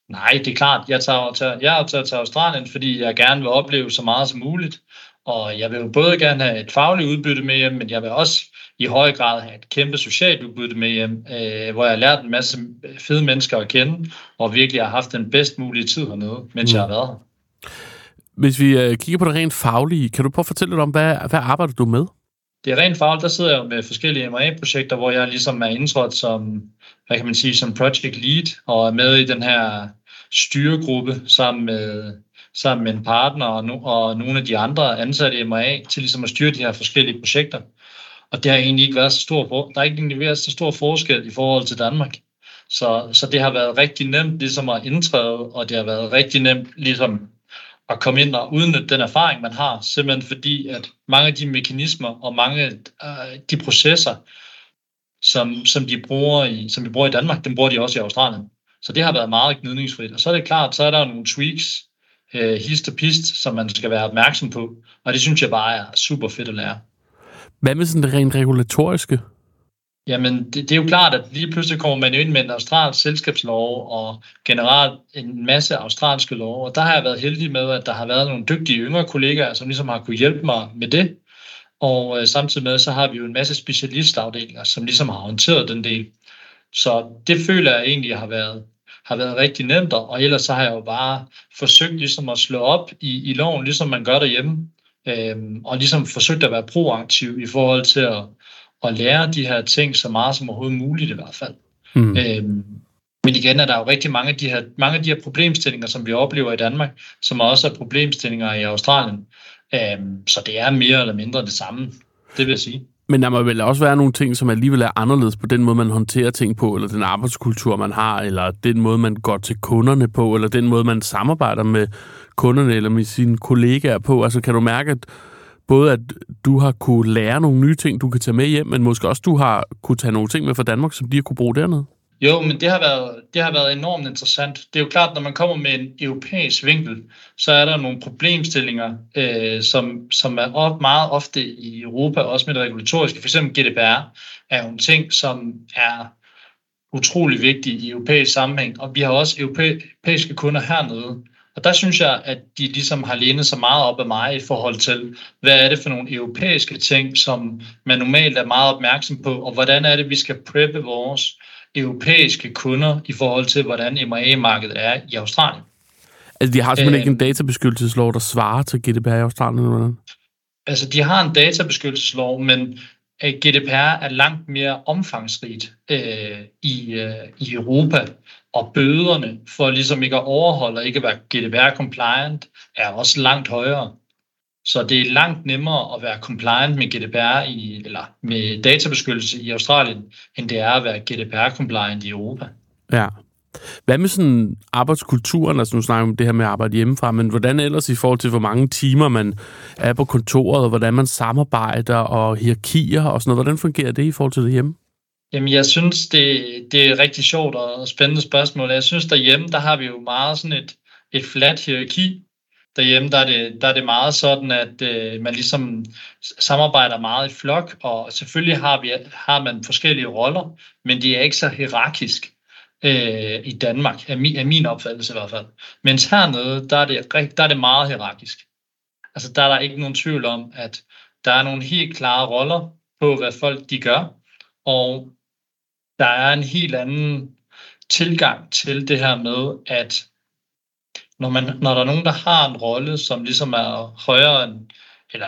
Nej, 0.09 0.41
det 0.45 0.47
er 0.47 0.55
klart. 0.55 0.89
Jeg, 0.89 1.01
tager, 1.01 1.33
tager, 1.33 1.57
jeg 1.61 1.81
er 1.81 1.85
taget 1.85 2.07
til 2.07 2.15
Australien, 2.15 2.67
fordi 2.71 3.01
jeg 3.01 3.15
gerne 3.15 3.41
vil 3.41 3.49
opleve 3.49 3.91
så 3.91 4.01
meget 4.01 4.29
som 4.29 4.39
muligt. 4.39 4.81
Og 5.25 5.59
jeg 5.59 5.71
vil 5.71 5.79
jo 5.79 5.87
både 5.87 6.17
gerne 6.17 6.43
have 6.43 6.59
et 6.59 6.71
fagligt 6.71 7.09
udbytte 7.09 7.43
med 7.43 7.55
hjem, 7.55 7.73
men 7.73 7.89
jeg 7.89 8.01
vil 8.01 8.09
også 8.09 8.45
i 8.79 8.85
høj 8.85 9.11
grad 9.11 9.41
have 9.41 9.55
et 9.55 9.69
kæmpe 9.69 9.97
socialt 9.97 10.43
udbytte 10.43 10.75
med 10.75 10.89
hjem, 10.89 11.11
øh, 11.11 11.73
hvor 11.73 11.83
jeg 11.83 11.91
har 11.91 11.95
lært 11.95 12.23
en 12.23 12.31
masse 12.31 12.57
fede 12.99 13.25
mennesker 13.25 13.57
at 13.57 13.67
kende, 13.67 14.11
og 14.37 14.53
virkelig 14.53 14.81
har 14.81 14.89
haft 14.89 15.11
den 15.11 15.31
bedst 15.31 15.59
mulige 15.59 15.85
tid 15.85 16.07
hernede, 16.07 16.43
mens 16.53 16.73
mm. 16.73 16.75
jeg 16.75 16.81
har 16.81 16.87
været 16.87 17.07
her. 17.07 17.15
Hvis 18.37 18.59
vi 18.59 18.77
øh, 18.77 18.97
kigger 18.97 19.17
på 19.17 19.25
det 19.25 19.33
rent 19.33 19.53
faglige, 19.53 20.09
kan 20.09 20.23
du 20.23 20.29
prøve 20.29 20.43
at 20.43 20.47
fortælle 20.47 20.71
lidt 20.71 20.81
om, 20.81 20.89
hvad, 20.89 21.15
hvad 21.29 21.39
arbejder 21.43 21.73
du 21.73 21.85
med? 21.85 22.05
Det 22.65 22.73
er 22.73 22.77
rent 22.77 22.97
fagligt, 22.97 23.21
der 23.21 23.27
sidder 23.27 23.57
jeg 23.57 23.65
med 23.69 23.83
forskellige 23.83 24.29
MRA-projekter, 24.29 24.95
hvor 24.95 25.11
jeg 25.11 25.27
ligesom 25.27 25.61
er 25.61 25.67
indtrådt 25.67 26.13
som, 26.13 26.63
hvad 27.07 27.17
kan 27.17 27.25
man 27.25 27.35
sige, 27.35 27.55
som 27.55 27.73
project 27.73 28.21
lead, 28.25 28.59
og 28.67 28.87
er 28.87 28.91
med 28.91 29.15
i 29.15 29.25
den 29.25 29.43
her 29.43 29.87
styregruppe 30.31 31.21
sammen 31.27 31.65
med, 31.65 32.13
sammen 32.55 32.83
med 32.83 32.93
en 32.93 33.03
partner 33.03 33.45
og, 33.45 33.65
no, 33.65 33.83
og 33.83 34.17
nogle 34.17 34.39
af 34.39 34.45
de 34.45 34.57
andre 34.57 34.99
ansatte 34.99 35.39
i 35.39 35.43
MRA 35.43 35.83
til 35.89 36.01
ligesom 36.01 36.23
at 36.23 36.29
styre 36.29 36.51
de 36.51 36.59
her 36.59 36.71
forskellige 36.71 37.19
projekter. 37.19 37.61
Og 38.31 38.43
det 38.43 38.51
har 38.51 38.57
egentlig 38.57 38.83
ikke 38.83 38.95
været 38.95 39.13
så 39.13 39.19
stor, 39.19 39.67
der 39.67 39.79
har 39.79 39.83
ikke 39.83 39.97
egentlig 39.97 40.19
været 40.19 40.37
så 40.37 40.51
stor 40.51 40.71
forskel 40.71 41.27
i 41.27 41.31
forhold 41.31 41.65
til 41.65 41.79
Danmark. 41.79 42.17
Så, 42.69 43.09
så 43.13 43.27
det 43.31 43.41
har 43.41 43.51
været 43.51 43.77
rigtig 43.77 44.07
nemt 44.07 44.39
ligesom 44.39 44.69
at 44.69 44.85
indtræde, 44.85 45.37
og 45.37 45.69
det 45.69 45.77
har 45.77 45.83
været 45.83 46.11
rigtig 46.11 46.41
nemt 46.41 46.67
ligesom 46.77 47.29
at 47.89 47.99
komme 47.99 48.21
ind 48.21 48.35
og 48.35 48.53
udnytte 48.53 48.87
den 48.87 49.01
erfaring, 49.01 49.41
man 49.41 49.53
har, 49.53 49.81
simpelthen 49.81 50.21
fordi, 50.21 50.67
at 50.67 50.89
mange 51.07 51.27
af 51.27 51.35
de 51.35 51.47
mekanismer 51.47 52.23
og 52.23 52.35
mange 52.35 52.61
af 52.61 52.71
de 53.49 53.57
processer, 53.57 54.15
som, 55.21 55.65
som, 55.65 55.85
de 55.85 56.01
bruger 56.07 56.45
i, 56.45 56.69
som 56.69 56.85
vi 56.85 56.89
bruger 56.89 57.07
i 57.07 57.11
Danmark, 57.11 57.45
dem 57.45 57.55
bruger 57.55 57.69
de 57.69 57.81
også 57.81 57.99
i 57.99 58.01
Australien. 58.01 58.49
Så 58.81 58.93
det 58.93 59.03
har 59.03 59.11
været 59.11 59.29
meget 59.29 59.61
gnidningsfrit. 59.61 60.11
Og 60.11 60.19
så 60.19 60.29
er 60.29 60.33
det 60.33 60.45
klart, 60.45 60.75
så 60.75 60.83
er 60.83 60.91
der 60.91 61.05
nogle 61.05 61.25
tweaks, 61.25 61.83
øh, 62.33 62.53
hist 62.53 62.87
og 62.87 62.95
pist, 62.95 63.41
som 63.43 63.55
man 63.55 63.69
skal 63.69 63.89
være 63.89 64.05
opmærksom 64.05 64.49
på. 64.49 64.75
Og 65.03 65.13
det 65.13 65.21
synes 65.21 65.41
jeg 65.41 65.49
bare 65.49 65.75
er 65.75 65.85
super 65.95 66.27
fedt 66.27 66.47
at 66.47 66.55
lære. 66.55 66.79
Hvad 67.59 67.75
med 67.75 67.85
sådan 67.85 68.03
det 68.03 68.13
rent 68.13 68.35
regulatoriske? 68.35 69.19
Jamen, 70.07 70.43
det, 70.43 70.53
det 70.53 70.71
er 70.71 70.75
jo 70.75 70.87
klart, 70.87 71.13
at 71.13 71.23
lige 71.31 71.51
pludselig 71.51 71.79
kommer 71.79 71.97
man 71.97 72.13
ind 72.13 72.29
med 72.29 72.43
en 72.43 72.51
australsk 72.51 73.01
selskabslov 73.01 73.91
og 73.91 74.23
generelt 74.45 74.99
en 75.13 75.45
masse 75.45 75.77
australske 75.77 76.35
lov. 76.35 76.65
Og 76.65 76.75
der 76.75 76.81
har 76.81 76.93
jeg 76.93 77.03
været 77.03 77.19
heldig 77.19 77.51
med, 77.51 77.71
at 77.71 77.85
der 77.85 77.93
har 77.93 78.05
været 78.05 78.27
nogle 78.27 78.45
dygtige 78.45 78.79
yngre 78.79 79.05
kollegaer, 79.05 79.53
som 79.53 79.67
ligesom 79.67 79.87
har 79.87 79.99
kunne 79.99 80.17
hjælpe 80.17 80.45
mig 80.45 80.69
med 80.75 80.87
det. 80.87 81.17
Og 81.79 82.21
øh, 82.21 82.27
samtidig 82.27 82.63
med, 82.63 82.79
så 82.79 82.91
har 82.91 83.11
vi 83.11 83.17
jo 83.17 83.25
en 83.25 83.33
masse 83.33 83.55
specialistafdelinger, 83.55 84.63
som 84.63 84.85
ligesom 84.85 85.09
har 85.09 85.17
håndteret 85.17 85.69
den 85.69 85.83
del. 85.83 86.07
Så 86.73 87.05
det 87.27 87.37
føler 87.47 87.75
jeg 87.75 87.83
egentlig 87.85 88.17
har 88.17 88.27
været, 88.27 88.63
har 89.09 89.15
været 89.15 89.37
rigtig 89.37 89.65
nemt, 89.65 89.93
og 89.93 90.23
ellers 90.23 90.41
så 90.41 90.53
har 90.53 90.63
jeg 90.63 90.71
jo 90.71 90.81
bare 90.81 91.25
forsøgt 91.59 91.95
ligesom 91.95 92.29
at 92.29 92.37
slå 92.37 92.59
op 92.59 92.91
i, 92.99 93.31
i 93.31 93.33
loven, 93.33 93.63
ligesom 93.63 93.87
man 93.87 94.03
gør 94.03 94.19
derhjemme, 94.19 94.57
øhm, 95.07 95.61
og 95.65 95.77
ligesom 95.77 96.05
forsøgt 96.05 96.43
at 96.43 96.51
være 96.51 96.63
proaktiv 96.63 97.39
i 97.39 97.47
forhold 97.47 97.85
til 97.85 97.99
at, 97.99 98.23
at 98.83 98.97
lære 98.97 99.31
de 99.31 99.47
her 99.47 99.61
ting 99.61 99.95
så 99.95 100.09
meget 100.09 100.35
som 100.35 100.49
overhovedet 100.49 100.77
muligt 100.77 101.11
i 101.11 101.13
hvert 101.13 101.35
fald. 101.35 101.53
Mm. 101.95 102.17
Øhm, 102.17 102.63
men 103.23 103.35
igen 103.35 103.59
er 103.59 103.65
der 103.65 103.77
jo 103.77 103.87
rigtig 103.87 104.11
mange 104.11 104.29
af, 104.29 104.37
de 104.37 104.49
her, 104.49 104.63
mange 104.77 104.97
af 104.97 105.03
de 105.03 105.09
her 105.09 105.21
problemstillinger, 105.23 105.87
som 105.87 106.05
vi 106.05 106.13
oplever 106.13 106.51
i 106.51 106.57
Danmark, 106.57 106.89
som 107.21 107.39
også 107.39 107.67
er 107.67 107.73
problemstillinger 107.73 108.53
i 108.53 108.63
Australien. 108.63 109.27
Øhm, 109.73 110.27
så 110.27 110.41
det 110.45 110.59
er 110.59 110.69
mere 110.69 111.01
eller 111.01 111.13
mindre 111.13 111.41
det 111.41 111.53
samme, 111.53 111.91
det 112.37 112.45
vil 112.45 112.49
jeg 112.49 112.59
sige. 112.59 112.81
Men 113.11 113.21
der 113.21 113.29
må 113.29 113.43
vel 113.43 113.61
også 113.61 113.83
være 113.83 113.95
nogle 113.95 114.11
ting, 114.11 114.37
som 114.37 114.49
alligevel 114.49 114.81
er 114.81 114.89
anderledes 114.95 115.37
på 115.37 115.47
den 115.47 115.63
måde, 115.63 115.75
man 115.75 115.89
håndterer 115.89 116.31
ting 116.31 116.57
på, 116.57 116.75
eller 116.75 116.87
den 116.87 117.03
arbejdskultur, 117.03 117.75
man 117.75 117.91
har, 117.91 118.21
eller 118.21 118.51
den 118.51 118.81
måde, 118.81 118.97
man 118.97 119.15
går 119.15 119.37
til 119.37 119.55
kunderne 119.61 120.07
på, 120.07 120.35
eller 120.35 120.47
den 120.47 120.67
måde, 120.67 120.83
man 120.83 121.01
samarbejder 121.01 121.63
med 121.63 121.87
kunderne 122.35 122.73
eller 122.73 122.89
med 122.89 123.03
sine 123.03 123.37
kollegaer 123.37 123.99
på. 123.99 124.23
Altså 124.23 124.41
kan 124.41 124.53
du 124.53 124.59
mærke, 124.59 124.91
at 124.91 125.05
både 125.67 125.91
at 125.91 125.99
du 126.45 126.59
har 126.59 126.71
kunne 126.71 127.13
lære 127.13 127.41
nogle 127.41 127.59
nye 127.59 127.75
ting, 127.75 128.01
du 128.01 128.09
kan 128.09 128.21
tage 128.21 128.35
med 128.35 128.45
hjem, 128.45 128.67
men 128.67 128.83
måske 128.83 129.07
også 129.07 129.21
du 129.25 129.37
har 129.37 129.63
kunne 129.81 129.95
tage 129.95 130.11
nogle 130.11 130.27
ting 130.27 130.45
med 130.45 130.55
fra 130.55 130.63
Danmark, 130.63 130.93
som 130.93 131.09
de 131.09 131.17
har 131.17 131.21
kunne 131.21 131.35
bruge 131.35 131.55
dernede? 131.55 131.85
Jo, 132.21 132.41
men 132.41 132.61
det 132.61 132.69
har, 132.69 132.79
været, 132.79 133.21
det 133.33 133.43
har 133.43 133.51
været 133.51 133.73
enormt 133.73 134.07
interessant. 134.07 134.59
Det 134.73 134.79
er 134.79 134.83
jo 134.83 134.89
klart, 134.89 135.13
når 135.13 135.21
man 135.21 135.33
kommer 135.33 135.55
med 135.55 135.79
en 135.79 135.87
europæisk 135.99 136.65
vinkel, 136.65 137.03
så 137.37 137.51
er 137.51 137.65
der 137.65 137.77
nogle 137.77 137.99
problemstillinger, 137.99 138.97
øh, 139.15 139.63
som, 139.63 140.11
som 140.11 140.37
er 140.37 140.53
op, 140.53 140.81
meget 140.81 141.11
ofte 141.11 141.45
i 141.45 141.81
Europa, 141.81 142.21
også 142.21 142.45
med 142.47 142.53
det 142.53 142.63
regulatoriske. 142.63 143.19
For 143.19 143.25
eksempel 143.25 143.63
GDPR 143.63 144.01
er 144.49 144.63
jo 144.63 144.69
en 144.69 144.77
ting, 144.77 145.13
som 145.13 145.53
er 145.75 146.05
utrolig 146.93 147.41
vigtig 147.41 147.73
i 147.73 147.89
europæisk 147.89 148.33
sammenhæng, 148.33 148.81
og 148.81 148.95
vi 148.95 149.01
har 149.01 149.11
også 149.11 149.35
europæiske 149.39 150.35
kunder 150.35 150.61
hernede. 150.61 151.23
Og 151.55 151.63
der 151.63 151.73
synes 151.73 151.99
jeg, 151.99 152.21
at 152.25 152.37
de 152.57 152.67
ligesom 152.67 153.03
har 153.03 153.15
lænet 153.15 153.45
sig 153.45 153.59
meget 153.59 153.83
op 153.83 153.99
af 153.99 154.05
mig 154.05 154.35
i 154.35 154.39
forhold 154.47 154.75
til, 154.75 155.15
hvad 155.41 155.59
er 155.65 155.69
det 155.69 155.79
for 155.79 155.89
nogle 155.89 156.13
europæiske 156.13 156.77
ting, 156.77 157.17
som 157.17 157.61
man 157.85 157.99
normalt 157.99 158.37
er 158.37 158.45
meget 158.45 158.75
opmærksom 158.75 159.21
på, 159.23 159.41
og 159.41 159.53
hvordan 159.53 159.85
er 159.85 159.95
det, 159.95 160.09
vi 160.09 160.15
skal 160.15 160.43
preppe 160.43 160.83
vores 160.83 161.37
europæiske 161.75 162.53
kunder 162.53 162.99
i 163.05 163.13
forhold 163.13 163.45
til, 163.45 163.63
hvordan 163.63 163.93
MRA-markedet 164.07 164.73
er 164.75 165.01
i 165.09 165.15
Australien. 165.15 165.63
Altså, 166.41 166.53
de 166.53 166.61
har 166.61 166.75
simpelthen 166.75 166.93
øh, 166.93 166.99
ikke 166.99 167.11
en 167.11 167.17
databeskyttelseslov, 167.17 168.13
der 168.13 168.19
svarer 168.19 168.63
til 168.63 168.81
GDPR 168.81 169.09
i 169.09 169.19
Australien? 169.19 169.59
Eller 169.59 169.69
hvordan? 169.69 169.97
Altså, 170.67 170.89
de 170.89 171.01
har 171.01 171.25
en 171.25 171.33
databeskyttelseslov, 171.33 172.41
men 172.41 172.79
øh, 173.23 173.33
GDPR 173.33 173.97
er 174.01 174.09
langt 174.09 174.49
mere 174.49 174.81
omfangsrigt 174.85 175.73
øh, 175.91 176.39
i, 176.61 176.93
øh, 176.93 177.13
i 177.37 177.53
Europa, 177.53 178.05
og 178.53 178.71
bøderne 178.73 179.39
for 179.47 179.69
ligesom 179.69 180.03
ikke 180.03 180.15
at 180.15 180.23
overholde 180.23 180.77
og 180.79 180.85
ikke 180.85 180.97
at 180.97 181.03
være 181.03 181.17
GDPR-compliant 181.33 182.71
er 182.75 182.87
også 182.87 183.21
langt 183.21 183.47
højere. 183.47 183.93
Så 184.71 184.83
det 184.83 185.01
er 185.01 185.11
langt 185.11 185.45
nemmere 185.45 185.95
at 185.95 186.01
være 186.01 186.19
compliant 186.21 186.75
med 186.75 186.87
GDPR 186.87 187.49
i, 187.49 187.81
eller 187.85 188.03
med 188.23 188.61
databeskyttelse 188.61 189.41
i 189.41 189.49
Australien, 189.49 190.03
end 190.35 190.49
det 190.49 190.59
er 190.59 190.71
at 190.71 190.83
være 190.83 190.99
GDPR-compliant 190.99 192.05
i 192.05 192.09
Europa. 192.09 192.45
Ja. 192.91 193.07
Hvad 193.85 193.97
med 193.97 194.09
sådan 194.09 194.55
arbejdskulturen? 194.73 195.59
Altså 195.59 195.75
nu 195.75 195.81
snakker 195.81 196.05
vi 196.05 196.09
om 196.09 196.17
det 196.17 196.27
her 196.27 196.33
med 196.33 196.45
at 196.45 196.51
arbejde 196.51 196.77
hjemmefra, 196.77 197.11
men 197.11 197.29
hvordan 197.29 197.59
ellers 197.59 197.89
i 197.89 197.95
forhold 197.95 198.19
til, 198.19 198.29
hvor 198.29 198.39
mange 198.39 198.67
timer 198.67 199.07
man 199.07 199.33
er 199.77 199.93
på 199.93 200.05
kontoret, 200.05 200.63
og 200.63 200.69
hvordan 200.69 200.93
man 200.93 201.07
samarbejder 201.07 201.95
og 201.95 202.37
hierarkier 202.37 203.03
og 203.03 203.21
sådan 203.21 203.29
noget? 203.29 203.45
Hvordan 203.45 203.57
fungerer 203.57 203.91
det 203.91 204.03
i 204.03 204.11
forhold 204.11 204.31
til 204.31 204.43
det 204.43 204.51
hjemme? 204.51 204.73
Jamen, 205.33 205.49
jeg 205.49 205.65
synes, 205.65 206.07
det, 206.07 206.45
det 206.71 206.87
er 206.87 206.93
et 206.93 206.99
rigtig 206.99 207.23
sjovt 207.23 207.55
og 207.55 207.87
spændende 207.87 208.21
spørgsmål. 208.21 208.71
Jeg 208.71 208.83
synes, 208.83 209.05
derhjemme, 209.05 209.47
der 209.47 209.59
har 209.59 209.77
vi 209.77 209.85
jo 209.85 209.99
meget 209.99 210.37
sådan 210.37 210.57
et, 210.57 210.75
et 211.11 211.25
flat 211.25 211.65
hierarki, 211.65 212.23
Derhjemme 212.79 213.09
der 213.09 213.17
er, 213.17 213.25
det, 213.25 213.61
der 213.61 213.67
er 213.67 213.73
det 213.73 213.85
meget 213.85 214.13
sådan, 214.13 214.51
at 214.51 214.81
øh, 214.81 215.21
man 215.21 215.33
ligesom 215.33 215.85
samarbejder 216.39 216.99
meget 216.99 217.31
i 217.31 217.33
flok, 217.33 217.77
og 217.83 218.13
selvfølgelig 218.13 218.57
har, 218.57 218.81
vi, 218.81 218.91
har 219.13 219.43
man 219.43 219.63
forskellige 219.63 220.07
roller, 220.07 220.57
men 220.85 221.01
det 221.01 221.17
er 221.17 221.21
ikke 221.21 221.35
så 221.35 221.49
hierarkisk 221.49 222.33
øh, 222.83 223.47
i 223.47 223.57
Danmark, 223.61 224.09
er 224.09 224.15
min, 224.15 224.35
af 224.35 224.45
min 224.45 224.65
opfattelse 224.65 225.13
i 225.13 225.17
hvert 225.17 225.29
fald. 225.29 225.45
Mens 225.83 226.05
hernede, 226.05 226.69
der 226.69 226.77
er, 226.77 226.85
det, 226.85 227.13
der 227.37 227.43
er 227.43 227.47
det 227.47 227.59
meget 227.59 227.87
hierarkisk. 227.87 228.39
Altså 229.15 229.33
der 229.33 229.41
er 229.41 229.49
der 229.49 229.59
ikke 229.59 229.79
nogen 229.79 229.95
tvivl 229.95 230.25
om, 230.25 230.53
at 230.55 230.83
der 231.25 231.31
er 231.31 231.43
nogle 231.43 231.63
helt 231.63 231.97
klare 231.97 232.27
roller 232.27 232.69
på, 232.99 233.15
hvad 233.15 233.31
folk 233.39 233.69
de 233.69 233.81
gør, 233.81 234.13
og 234.65 235.11
der 235.99 236.05
er 236.05 236.33
en 236.33 236.43
helt 236.43 236.75
anden 236.75 237.35
tilgang 237.89 238.51
til 238.51 238.87
det 238.87 238.99
her 238.99 239.15
med, 239.15 239.57
at 239.67 240.05
når, 241.19 241.29
man, 241.29 241.43
når 241.61 241.73
der 241.73 241.81
er 241.81 241.85
nogen, 241.85 242.05
der 242.05 242.11
har 242.11 242.49
en 242.49 242.57
rolle, 242.57 242.97
som 242.97 243.23
ligesom 243.23 243.53
er 243.53 243.95
højere 244.05 244.43
end, 244.43 244.69
eller 245.13 245.27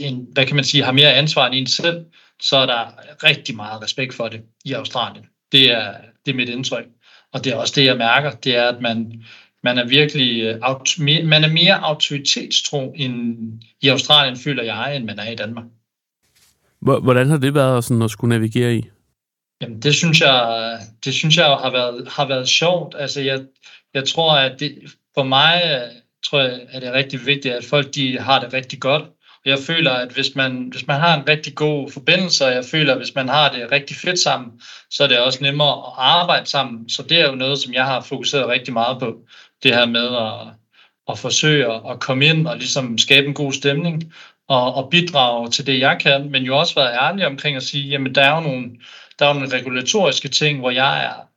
en, 0.00 0.26
hvad 0.32 0.46
kan 0.46 0.56
man 0.56 0.64
sige, 0.64 0.84
har 0.84 0.92
mere 0.92 1.12
ansvar 1.12 1.46
end 1.46 1.54
en 1.54 1.66
selv, 1.66 2.04
så 2.40 2.56
er 2.56 2.66
der 2.66 2.86
rigtig 3.24 3.56
meget 3.56 3.82
respekt 3.82 4.14
for 4.14 4.28
det 4.28 4.40
i 4.64 4.72
Australien. 4.72 5.26
Det 5.52 5.72
er, 5.72 5.94
det 6.26 6.32
er 6.32 6.36
mit 6.36 6.48
indtryk. 6.48 6.84
Og 7.32 7.44
det 7.44 7.52
er 7.52 7.56
også 7.56 7.72
det, 7.76 7.84
jeg 7.84 7.96
mærker, 7.96 8.30
det 8.30 8.56
er, 8.56 8.68
at 8.68 8.80
man, 8.80 9.22
man 9.62 9.78
er 9.78 9.86
virkelig 9.86 10.42
øh, 10.42 11.26
man 11.26 11.44
er 11.44 11.52
mere 11.52 11.84
autoritetstro 11.84 12.92
end 12.96 13.36
i 13.82 13.88
Australien, 13.88 14.36
føler 14.36 14.62
jeg, 14.62 14.96
end 14.96 15.04
man 15.04 15.18
er 15.18 15.30
i 15.30 15.34
Danmark. 15.34 15.64
Hvordan 16.80 17.28
har 17.28 17.36
det 17.36 17.54
været 17.54 17.84
sådan 17.84 18.02
at 18.02 18.10
skulle 18.10 18.28
navigere 18.28 18.76
i? 18.76 18.82
Jamen, 19.60 19.82
det 19.82 19.94
synes 19.94 20.20
jeg, 20.20 20.78
det 21.04 21.14
synes 21.14 21.36
jeg 21.36 21.44
har 21.44 21.70
været, 21.70 22.08
har 22.08 22.28
været 22.28 22.48
sjovt. 22.48 22.94
Altså, 22.98 23.20
jeg, 23.20 23.40
jeg 23.94 24.08
tror, 24.08 24.36
at 24.36 24.60
det, 24.60 24.78
for 25.14 25.22
mig 25.22 25.62
øh, 25.64 26.02
tror 26.24 26.40
jeg, 26.40 26.60
at 26.70 26.82
det 26.82 26.88
er 26.88 26.92
rigtig 26.92 27.26
vigtigt, 27.26 27.54
at 27.54 27.64
folk 27.64 27.94
de 27.94 28.18
har 28.18 28.40
det 28.40 28.52
rigtig 28.52 28.80
godt. 28.80 29.02
Og 29.44 29.50
jeg 29.50 29.58
føler, 29.58 29.92
at 29.92 30.12
hvis 30.12 30.34
man, 30.34 30.68
hvis 30.70 30.86
man 30.86 31.00
har 31.00 31.16
en 31.16 31.28
rigtig 31.28 31.54
god 31.54 31.90
forbindelse, 31.90 32.46
og 32.46 32.52
jeg 32.52 32.64
føler, 32.64 32.92
at 32.92 32.98
hvis 32.98 33.14
man 33.14 33.28
har 33.28 33.52
det 33.52 33.72
rigtig 33.72 33.96
fedt 33.96 34.18
sammen, 34.18 34.60
så 34.90 35.04
er 35.04 35.08
det 35.08 35.18
også 35.18 35.38
nemmere 35.42 35.72
at 35.72 35.92
arbejde 35.96 36.46
sammen. 36.46 36.88
Så 36.88 37.02
det 37.02 37.20
er 37.20 37.28
jo 37.28 37.34
noget, 37.34 37.58
som 37.58 37.72
jeg 37.72 37.84
har 37.84 38.00
fokuseret 38.00 38.48
rigtig 38.48 38.72
meget 38.72 39.00
på. 39.00 39.20
Det 39.62 39.74
her 39.74 39.86
med 39.86 40.16
at, 40.16 40.54
at 41.08 41.18
forsøge 41.18 41.66
at 41.90 42.00
komme 42.00 42.26
ind 42.26 42.46
og 42.46 42.56
ligesom 42.56 42.98
skabe 42.98 43.26
en 43.26 43.34
god 43.34 43.52
stemning 43.52 44.12
og, 44.48 44.74
og 44.74 44.90
bidrage 44.90 45.50
til 45.50 45.66
det, 45.66 45.80
jeg 45.80 45.98
kan, 46.00 46.30
men 46.30 46.42
jo 46.42 46.58
også 46.58 46.74
være 46.74 46.94
ærlig 46.94 47.26
omkring 47.26 47.56
at 47.56 47.62
sige, 47.62 47.88
jamen 47.88 48.14
der 48.14 48.22
er 48.22 48.34
jo 48.34 48.40
nogle, 48.40 48.70
der 49.18 49.24
er 49.24 49.34
jo 49.34 49.40
nogle 49.40 49.56
regulatoriske 49.56 50.28
ting, 50.28 50.58
hvor 50.58 50.70
jeg 50.70 51.04
er 51.04 51.28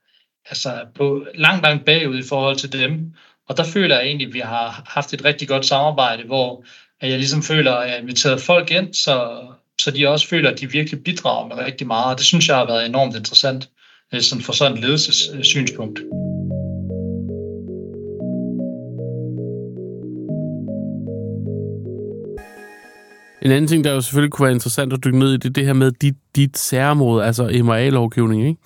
altså, 0.49 0.85
på 0.95 1.25
langt, 1.35 1.63
langt 1.63 1.85
bagud 1.85 2.19
i 2.19 2.27
forhold 2.29 2.55
til 2.55 2.71
dem. 2.71 3.13
Og 3.49 3.57
der 3.57 3.63
føler 3.63 3.95
jeg 3.95 4.05
egentlig, 4.05 4.27
at 4.27 4.33
vi 4.33 4.39
har 4.39 4.83
haft 4.87 5.13
et 5.13 5.25
rigtig 5.25 5.47
godt 5.47 5.65
samarbejde, 5.65 6.23
hvor 6.23 6.65
at 7.01 7.09
jeg 7.09 7.17
ligesom 7.17 7.43
føler, 7.43 7.71
at 7.71 7.87
jeg 7.87 7.95
har 7.95 8.01
inviteret 8.01 8.41
folk 8.41 8.71
ind, 8.71 8.93
så, 8.93 9.37
så 9.81 9.91
de 9.91 10.07
også 10.07 10.27
føler, 10.27 10.51
at 10.51 10.59
de 10.59 10.71
virkelig 10.71 11.03
bidrager 11.03 11.47
med 11.47 11.57
rigtig 11.65 11.87
meget. 11.87 12.05
Og 12.05 12.17
det 12.17 12.25
synes 12.25 12.47
jeg 12.47 12.57
har 12.57 12.65
været 12.65 12.85
enormt 12.85 13.15
interessant 13.15 13.69
øh, 14.13 14.21
sådan 14.21 14.43
for 14.43 14.53
sådan 14.53 14.77
et 14.77 14.83
ledelsessynspunkt. 14.83 15.99
En 23.41 23.51
anden 23.51 23.67
ting, 23.67 23.83
der 23.83 23.93
jo 23.93 24.01
selvfølgelig 24.01 24.31
kunne 24.31 24.45
være 24.45 24.53
interessant 24.53 24.93
at 24.93 25.03
dykke 25.03 25.19
ned 25.19 25.33
i, 25.33 25.37
det 25.37 25.45
er 25.45 25.53
det 25.53 25.65
her 25.65 25.73
med 25.73 25.91
dit, 25.91 26.15
dit 26.35 26.57
særområde, 26.57 27.25
altså 27.25 27.43
MRA-lovgivning, 27.63 28.47
ikke? 28.47 28.61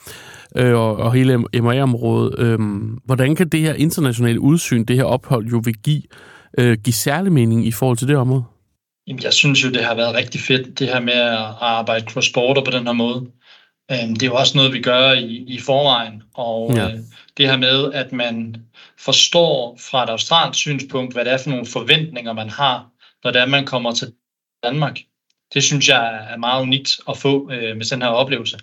Øh, 0.56 0.75
og, 0.75 0.96
og 0.96 1.13
hele 1.13 1.38
MRA-området. 1.38 2.39
Øh, 2.39 2.60
hvordan 3.06 3.36
kan 3.36 3.50
det 3.50 3.60
her 3.60 3.74
internationale 3.74 4.39
udsyn, 4.39 4.86
det 4.86 4.96
her 4.96 5.03
ophold 5.03 5.46
jo 5.46 5.62
vil 5.65 5.77
give, 5.77 6.01
øh, 6.58 6.77
give 6.84 6.94
særlig 6.94 7.32
mening 7.32 7.68
i 7.68 7.72
forhold 7.72 7.98
til 7.98 8.08
det 8.08 8.18
område? 8.18 8.44
Jamen, 9.08 9.24
jeg 9.24 9.34
synes 9.34 9.63
jo, 9.63 9.70
det 9.70 9.84
har 9.84 9.96
været 9.96 10.15
rigtig 10.15 10.41
fedt, 10.41 10.79
det 10.79 10.88
her 10.88 11.00
med 11.00 11.13
at 11.13 11.46
arbejde 11.60 12.06
cross-border 12.12 12.63
på 12.65 12.72
den 12.72 12.86
her 12.86 12.94
måde. 12.94 13.25
Øhm, 13.91 14.13
det 14.15 14.24
er 14.24 14.27
jo 14.27 14.36
også 14.36 14.58
noget, 14.58 14.74
vi 14.74 14.82
gør 14.82 15.12
i, 15.12 15.46
i 15.48 15.60
forvejen, 15.60 16.24
og 16.34 16.72
ja. 16.75 16.88
øh, 16.88 17.00
det 17.38 17.50
her 17.50 17.58
med, 17.58 17.94
at 17.94 18.12
man 18.12 18.56
forstår 19.00 19.77
fra 19.91 20.03
et 20.03 20.10
australsk 20.10 20.60
synspunkt, 20.60 21.13
hvad 21.13 21.25
det 21.25 21.34
er 21.34 21.38
for 21.38 21.50
nogle 21.50 21.65
forventninger, 21.65 22.34
man 22.34 22.50
har, 22.50 22.86
når 23.24 23.32
det 23.32 23.41
er, 23.41 23.46
man 23.46 23.65
kommer 23.65 23.94
til 23.94 24.13
Danmark. 24.63 25.00
Det 25.53 25.63
synes 25.63 25.89
jeg 25.89 26.27
er 26.29 26.38
meget 26.38 26.62
unikt 26.62 27.00
at 27.10 27.18
få 27.18 27.51
øh, 27.51 27.77
med 27.77 27.91
den 27.91 28.01
her 28.01 28.10
oplevelse. 28.10 28.58